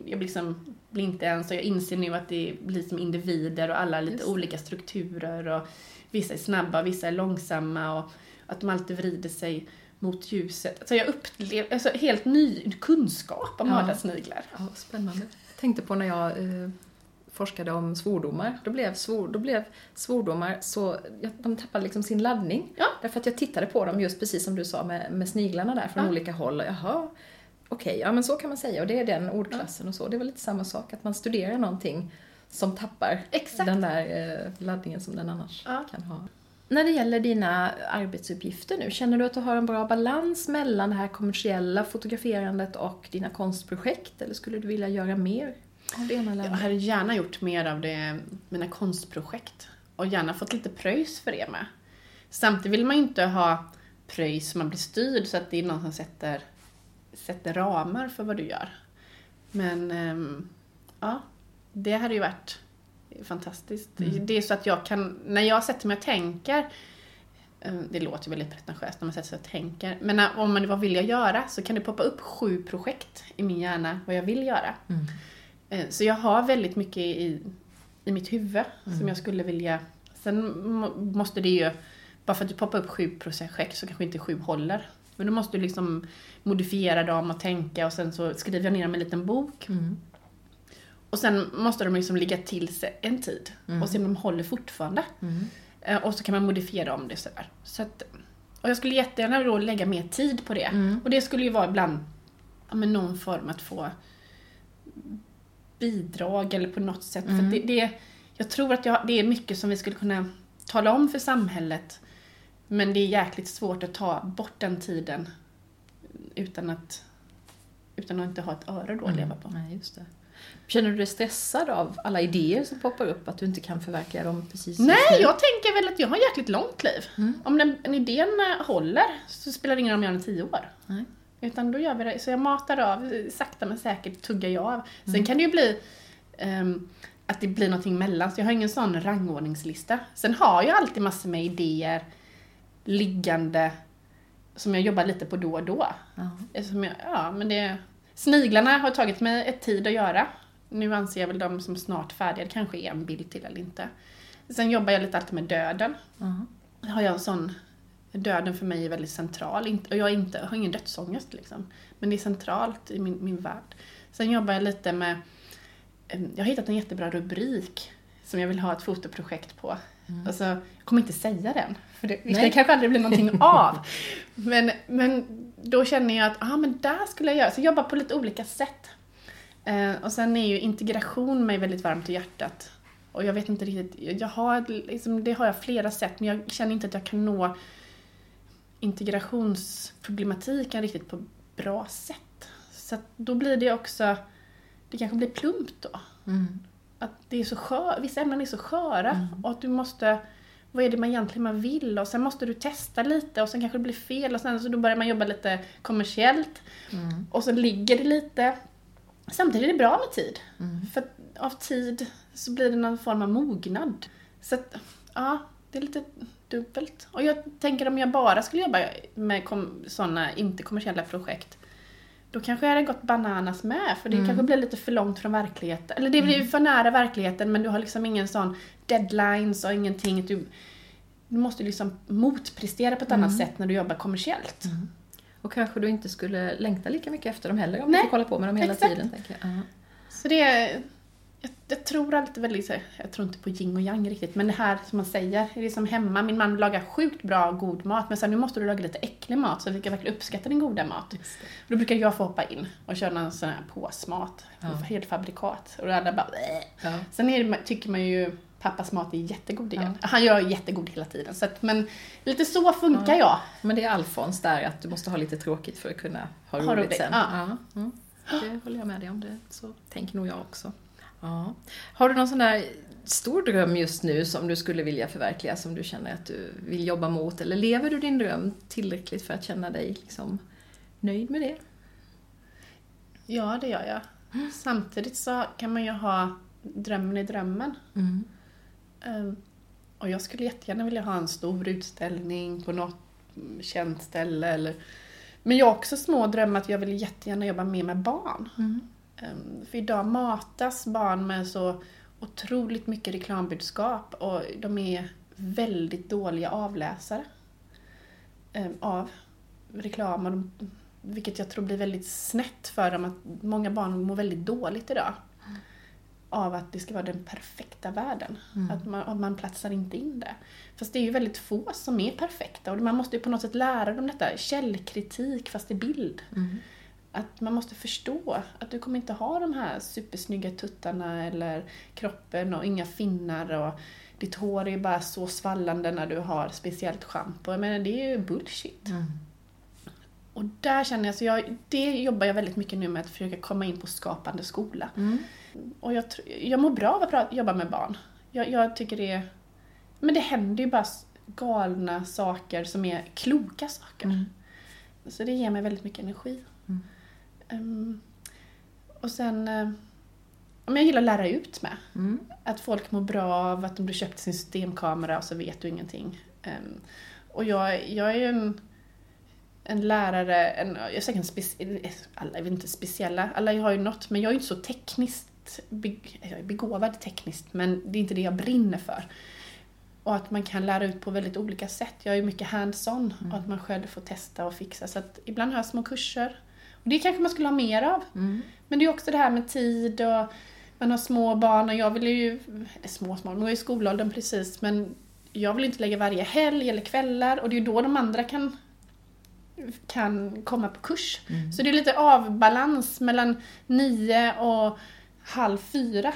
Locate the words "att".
2.14-2.28, 8.46-8.60, 23.20-23.26, 30.92-31.04, 39.24-39.34, 55.36-55.50, 64.54-64.66, 82.44-82.48, 97.82-98.02, 103.48-103.60, 108.72-108.86, 113.82-113.94, 116.70-117.04, 118.20-118.28, 119.06-119.16, 123.28-123.38, 125.92-126.00, 137.26-137.40, 149.86-149.92, 176.26-176.36, 186.86-186.94, 192.94-193.04, 196.98-197.10, 199.50-199.60, 214.54-214.76, 261.44-261.62, 264.62-264.82, 265.90-265.96, 276.14-276.26, 279.34-279.44, 296.60-296.68, 313.04-313.42, 316.54-316.72, 318.70-318.86, 327.16-327.40, 328.58-328.70, 343.00-343.10, 347.02-347.10, 361.00-361.04, 362.44-362.60, 363.64-363.80, 380.16-380.30, 383.38-383.48, 384.98-385.18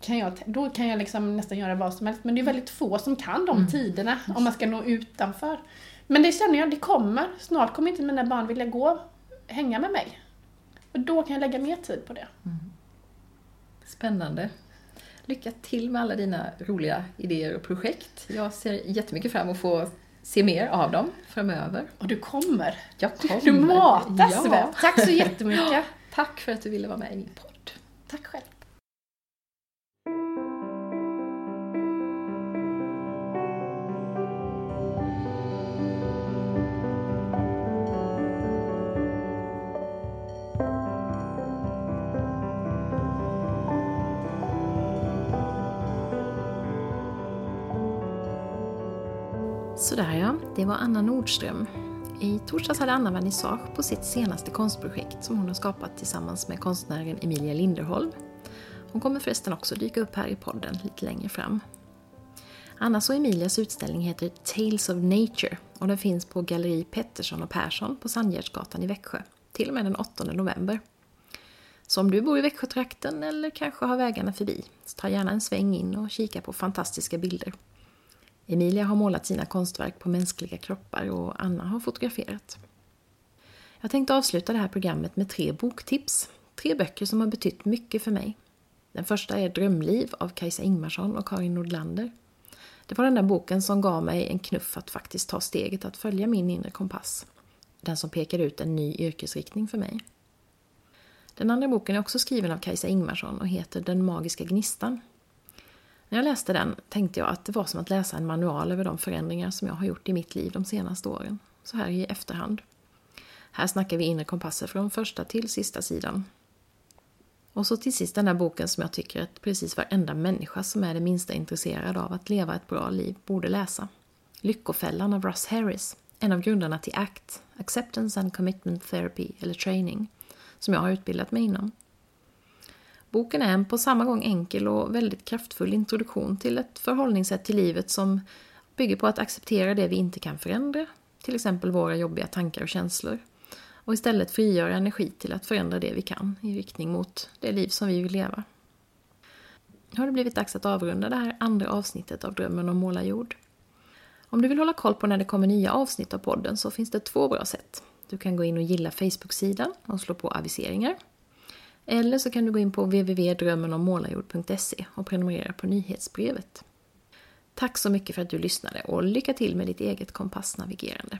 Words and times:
Kan 0.00 0.18
jag, 0.18 0.42
då 0.46 0.70
kan 0.70 0.88
jag 0.88 0.98
liksom 0.98 1.36
nästan 1.36 1.58
göra 1.58 1.74
vad 1.74 1.94
som 1.94 2.06
helst, 2.06 2.24
men 2.24 2.34
det 2.34 2.40
är 2.40 2.44
väldigt 2.44 2.70
få 2.70 2.98
som 2.98 3.16
kan 3.16 3.46
de 3.46 3.56
Mm. 3.56 3.70
tiderna 3.70 4.18
om 4.36 4.44
man 4.44 4.52
ska 4.52 4.66
nå 4.66 4.84
utanför. 4.84 5.58
Men 6.06 6.22
det 6.22 6.32
känner 6.32 6.58
jag, 6.58 6.70
det 6.70 6.76
kommer. 6.76 7.28
Snart 7.38 7.74
kommer 7.74 7.90
inte 7.90 8.02
mina 8.02 8.24
barn 8.24 8.46
vilja 8.46 8.66
gå 8.66 9.00
hänga 9.50 9.78
med 9.78 9.90
mig. 9.90 10.20
Och 10.92 11.00
då 11.00 11.22
kan 11.22 11.32
jag 11.32 11.40
lägga 11.40 11.58
mer 11.58 11.76
tid 11.76 12.06
på 12.06 12.12
det. 12.12 12.28
Spännande. 13.86 14.50
Lycka 15.24 15.52
till 15.62 15.90
med 15.90 16.02
alla 16.02 16.16
dina 16.16 16.50
roliga 16.58 17.04
idéer 17.16 17.56
och 17.56 17.62
projekt. 17.62 18.26
Jag 18.28 18.52
ser 18.52 18.72
jättemycket 18.72 19.32
fram 19.32 19.42
emot 19.42 19.56
att 19.56 19.60
få 19.60 19.88
se 20.22 20.42
mer 20.42 20.66
av 20.66 20.90
dem 20.90 21.10
framöver. 21.28 21.84
Och 21.98 22.08
du 22.08 22.16
kommer. 22.16 22.78
Jag 22.98 23.18
kommer. 23.18 23.40
Du 23.40 23.52
matas 23.52 24.44
ja. 24.44 24.72
Tack 24.80 25.04
så 25.04 25.10
jättemycket. 25.10 25.84
Tack 26.14 26.40
för 26.40 26.52
att 26.52 26.62
du 26.62 26.70
ville 26.70 26.88
vara 26.88 26.98
med 26.98 27.12
i 27.12 27.16
min 27.16 27.30
podd. 27.34 27.70
Tack 28.08 28.26
själv. 28.26 28.42
Det 50.60 50.66
var 50.66 50.74
Anna 50.74 51.02
Nordström. 51.02 51.66
I 52.20 52.40
torsdags 52.46 52.78
hade 52.78 52.92
Anna 52.92 53.10
vernissage 53.10 53.74
på 53.74 53.82
sitt 53.82 54.04
senaste 54.04 54.50
konstprojekt 54.50 55.24
som 55.24 55.38
hon 55.38 55.46
har 55.46 55.54
skapat 55.54 55.96
tillsammans 55.96 56.48
med 56.48 56.60
konstnären 56.60 57.18
Emilia 57.22 57.54
Linderholm. 57.54 58.12
Hon 58.92 59.00
kommer 59.00 59.20
förresten 59.20 59.52
också 59.52 59.74
dyka 59.74 60.00
upp 60.00 60.16
här 60.16 60.28
i 60.28 60.36
podden 60.36 60.78
lite 60.84 61.04
längre 61.04 61.28
fram. 61.28 61.60
Annas 62.78 63.10
och 63.10 63.16
Emilias 63.16 63.58
utställning 63.58 64.00
heter 64.00 64.28
Tales 64.28 64.88
of 64.88 64.96
Nature 64.96 65.56
och 65.78 65.88
den 65.88 65.98
finns 65.98 66.24
på 66.24 66.42
Galleri 66.42 66.84
Pettersson 66.84 67.42
och 67.42 67.50
Persson 67.50 67.96
på 67.96 68.08
Sandgärdsgatan 68.08 68.82
i 68.82 68.86
Växjö 68.86 69.22
till 69.52 69.68
och 69.68 69.74
med 69.74 69.84
den 69.84 69.96
8 69.96 70.24
november. 70.24 70.80
Så 71.86 72.00
om 72.00 72.10
du 72.10 72.20
bor 72.20 72.38
i 72.38 72.40
Växjötrakten 72.40 73.22
eller 73.22 73.50
kanske 73.50 73.84
har 73.84 73.96
vägarna 73.96 74.32
förbi, 74.32 74.64
så 74.84 74.96
ta 74.96 75.08
gärna 75.08 75.30
en 75.30 75.40
sväng 75.40 75.74
in 75.74 75.96
och 75.96 76.10
kika 76.10 76.40
på 76.40 76.52
fantastiska 76.52 77.18
bilder. 77.18 77.52
Emilia 78.52 78.84
har 78.84 78.96
målat 78.96 79.26
sina 79.26 79.46
konstverk 79.46 79.98
på 79.98 80.08
mänskliga 80.08 80.56
kroppar 80.56 81.10
och 81.10 81.44
Anna 81.44 81.64
har 81.64 81.80
fotograferat. 81.80 82.58
Jag 83.80 83.90
tänkte 83.90 84.14
avsluta 84.14 84.52
det 84.52 84.58
här 84.58 84.68
programmet 84.68 85.16
med 85.16 85.28
tre 85.28 85.52
boktips. 85.52 86.28
Tre 86.54 86.74
böcker 86.74 87.06
som 87.06 87.20
har 87.20 87.26
betytt 87.26 87.64
mycket 87.64 88.02
för 88.02 88.10
mig. 88.10 88.36
Den 88.92 89.04
första 89.04 89.38
är 89.38 89.48
Drömliv 89.48 90.14
av 90.18 90.28
Kajsa 90.28 90.62
Ingmarsson 90.62 91.16
och 91.16 91.28
Karin 91.28 91.54
Nordlander. 91.54 92.10
Det 92.86 92.98
var 92.98 93.04
den 93.04 93.14
där 93.14 93.22
boken 93.22 93.62
som 93.62 93.80
gav 93.80 94.04
mig 94.04 94.28
en 94.28 94.38
knuff 94.38 94.76
att 94.76 94.90
faktiskt 94.90 95.28
ta 95.28 95.40
steget 95.40 95.84
att 95.84 95.96
följa 95.96 96.26
min 96.26 96.50
inre 96.50 96.70
kompass. 96.70 97.26
Den 97.80 97.96
som 97.96 98.10
pekade 98.10 98.42
ut 98.44 98.60
en 98.60 98.76
ny 98.76 98.94
yrkesriktning 98.94 99.68
för 99.68 99.78
mig. 99.78 100.00
Den 101.34 101.50
andra 101.50 101.68
boken 101.68 101.96
är 101.96 102.00
också 102.00 102.18
skriven 102.18 102.50
av 102.50 102.58
Kajsa 102.58 102.88
Ingmarsson 102.88 103.40
och 103.40 103.48
heter 103.48 103.80
Den 103.80 104.04
magiska 104.04 104.44
gnistan. 104.44 105.00
När 106.10 106.18
jag 106.18 106.24
läste 106.24 106.52
den 106.52 106.76
tänkte 106.88 107.20
jag 107.20 107.28
att 107.28 107.44
det 107.44 107.52
var 107.52 107.64
som 107.64 107.80
att 107.80 107.90
läsa 107.90 108.16
en 108.16 108.26
manual 108.26 108.72
över 108.72 108.84
de 108.84 108.98
förändringar 108.98 109.50
som 109.50 109.68
jag 109.68 109.74
har 109.74 109.86
gjort 109.86 110.08
i 110.08 110.12
mitt 110.12 110.34
liv 110.34 110.52
de 110.52 110.64
senaste 110.64 111.08
åren, 111.08 111.38
så 111.64 111.76
här 111.76 111.88
i 111.88 112.04
efterhand. 112.04 112.62
Här 113.52 113.66
snackar 113.66 113.96
vi 113.96 114.04
inre 114.04 114.24
kompasser 114.24 114.66
från 114.66 114.90
första 114.90 115.24
till 115.24 115.48
sista 115.48 115.82
sidan. 115.82 116.24
Och 117.52 117.66
så 117.66 117.76
till 117.76 117.96
sist 117.96 118.14
den 118.14 118.24
där 118.24 118.34
boken 118.34 118.68
som 118.68 118.82
jag 118.82 118.92
tycker 118.92 119.22
att 119.22 119.40
precis 119.40 119.76
varenda 119.76 120.14
människa 120.14 120.62
som 120.62 120.84
är 120.84 120.94
det 120.94 121.00
minsta 121.00 121.32
intresserad 121.32 121.96
av 121.96 122.12
att 122.12 122.28
leva 122.28 122.54
ett 122.54 122.68
bra 122.68 122.90
liv 122.90 123.16
borde 123.26 123.48
läsa. 123.48 123.88
Lyckofällan 124.40 125.14
av 125.14 125.22
Russ 125.22 125.46
Harris, 125.46 125.96
en 126.18 126.32
av 126.32 126.40
grundarna 126.40 126.78
till 126.78 126.92
ACT, 126.96 127.42
Acceptance 127.56 128.20
and 128.20 128.36
Commitment 128.36 128.88
Therapy 128.88 129.28
eller 129.40 129.54
Training, 129.54 130.08
som 130.58 130.74
jag 130.74 130.80
har 130.80 130.90
utbildat 130.90 131.32
mig 131.32 131.42
inom. 131.42 131.70
Boken 133.10 133.42
är 133.42 133.52
en 133.52 133.64
på 133.64 133.78
samma 133.78 134.04
gång 134.04 134.24
enkel 134.24 134.68
och 134.68 134.94
väldigt 134.94 135.24
kraftfull 135.24 135.74
introduktion 135.74 136.36
till 136.36 136.58
ett 136.58 136.78
förhållningssätt 136.78 137.44
till 137.44 137.56
livet 137.56 137.90
som 137.90 138.20
bygger 138.76 138.96
på 138.96 139.06
att 139.06 139.18
acceptera 139.18 139.74
det 139.74 139.88
vi 139.88 139.96
inte 139.96 140.20
kan 140.20 140.38
förändra, 140.38 140.86
till 141.22 141.34
exempel 141.34 141.70
våra 141.70 141.96
jobbiga 141.96 142.26
tankar 142.26 142.62
och 142.62 142.68
känslor, 142.68 143.18
och 143.72 143.94
istället 143.94 144.30
frigöra 144.30 144.76
energi 144.76 145.12
till 145.18 145.32
att 145.32 145.46
förändra 145.46 145.78
det 145.78 145.92
vi 145.92 146.02
kan 146.02 146.36
i 146.40 146.58
riktning 146.58 146.92
mot 146.92 147.30
det 147.40 147.52
liv 147.52 147.68
som 147.68 147.88
vi 147.88 148.02
vill 148.02 148.12
leva. 148.12 148.44
Nu 149.90 149.98
har 149.98 150.06
det 150.06 150.12
blivit 150.12 150.34
dags 150.34 150.56
att 150.56 150.66
avrunda 150.66 151.08
det 151.08 151.16
här 151.16 151.36
andra 151.40 151.70
avsnittet 151.70 152.24
av 152.24 152.34
Drömmen 152.34 152.68
om 152.68 152.76
målarjord. 152.76 153.36
Om 154.28 154.42
du 154.42 154.48
vill 154.48 154.58
hålla 154.58 154.72
koll 154.72 154.94
på 154.94 155.06
när 155.06 155.18
det 155.18 155.24
kommer 155.24 155.46
nya 155.46 155.72
avsnitt 155.72 156.14
av 156.14 156.18
podden 156.18 156.56
så 156.56 156.70
finns 156.70 156.90
det 156.90 157.00
två 157.00 157.28
bra 157.28 157.44
sätt. 157.44 157.82
Du 158.08 158.18
kan 158.18 158.36
gå 158.36 158.44
in 158.44 158.56
och 158.56 158.62
gilla 158.62 158.90
Facebook-sidan 158.90 159.74
och 159.86 160.00
slå 160.00 160.14
på 160.14 160.28
aviseringar. 160.28 160.96
Eller 161.92 162.18
så 162.18 162.30
kan 162.30 162.44
du 162.44 162.52
gå 162.52 162.58
in 162.58 162.72
på 162.72 162.84
www.drömmenommålarjord.se 162.84 164.84
och 164.94 165.06
prenumerera 165.06 165.52
på 165.52 165.66
nyhetsbrevet. 165.66 166.64
Tack 167.54 167.78
så 167.78 167.90
mycket 167.90 168.14
för 168.14 168.22
att 168.22 168.30
du 168.30 168.38
lyssnade 168.38 168.80
och 168.80 169.04
lycka 169.04 169.34
till 169.34 169.56
med 169.56 169.66
ditt 169.66 169.80
eget 169.80 170.12
kompassnavigerande. 170.12 171.18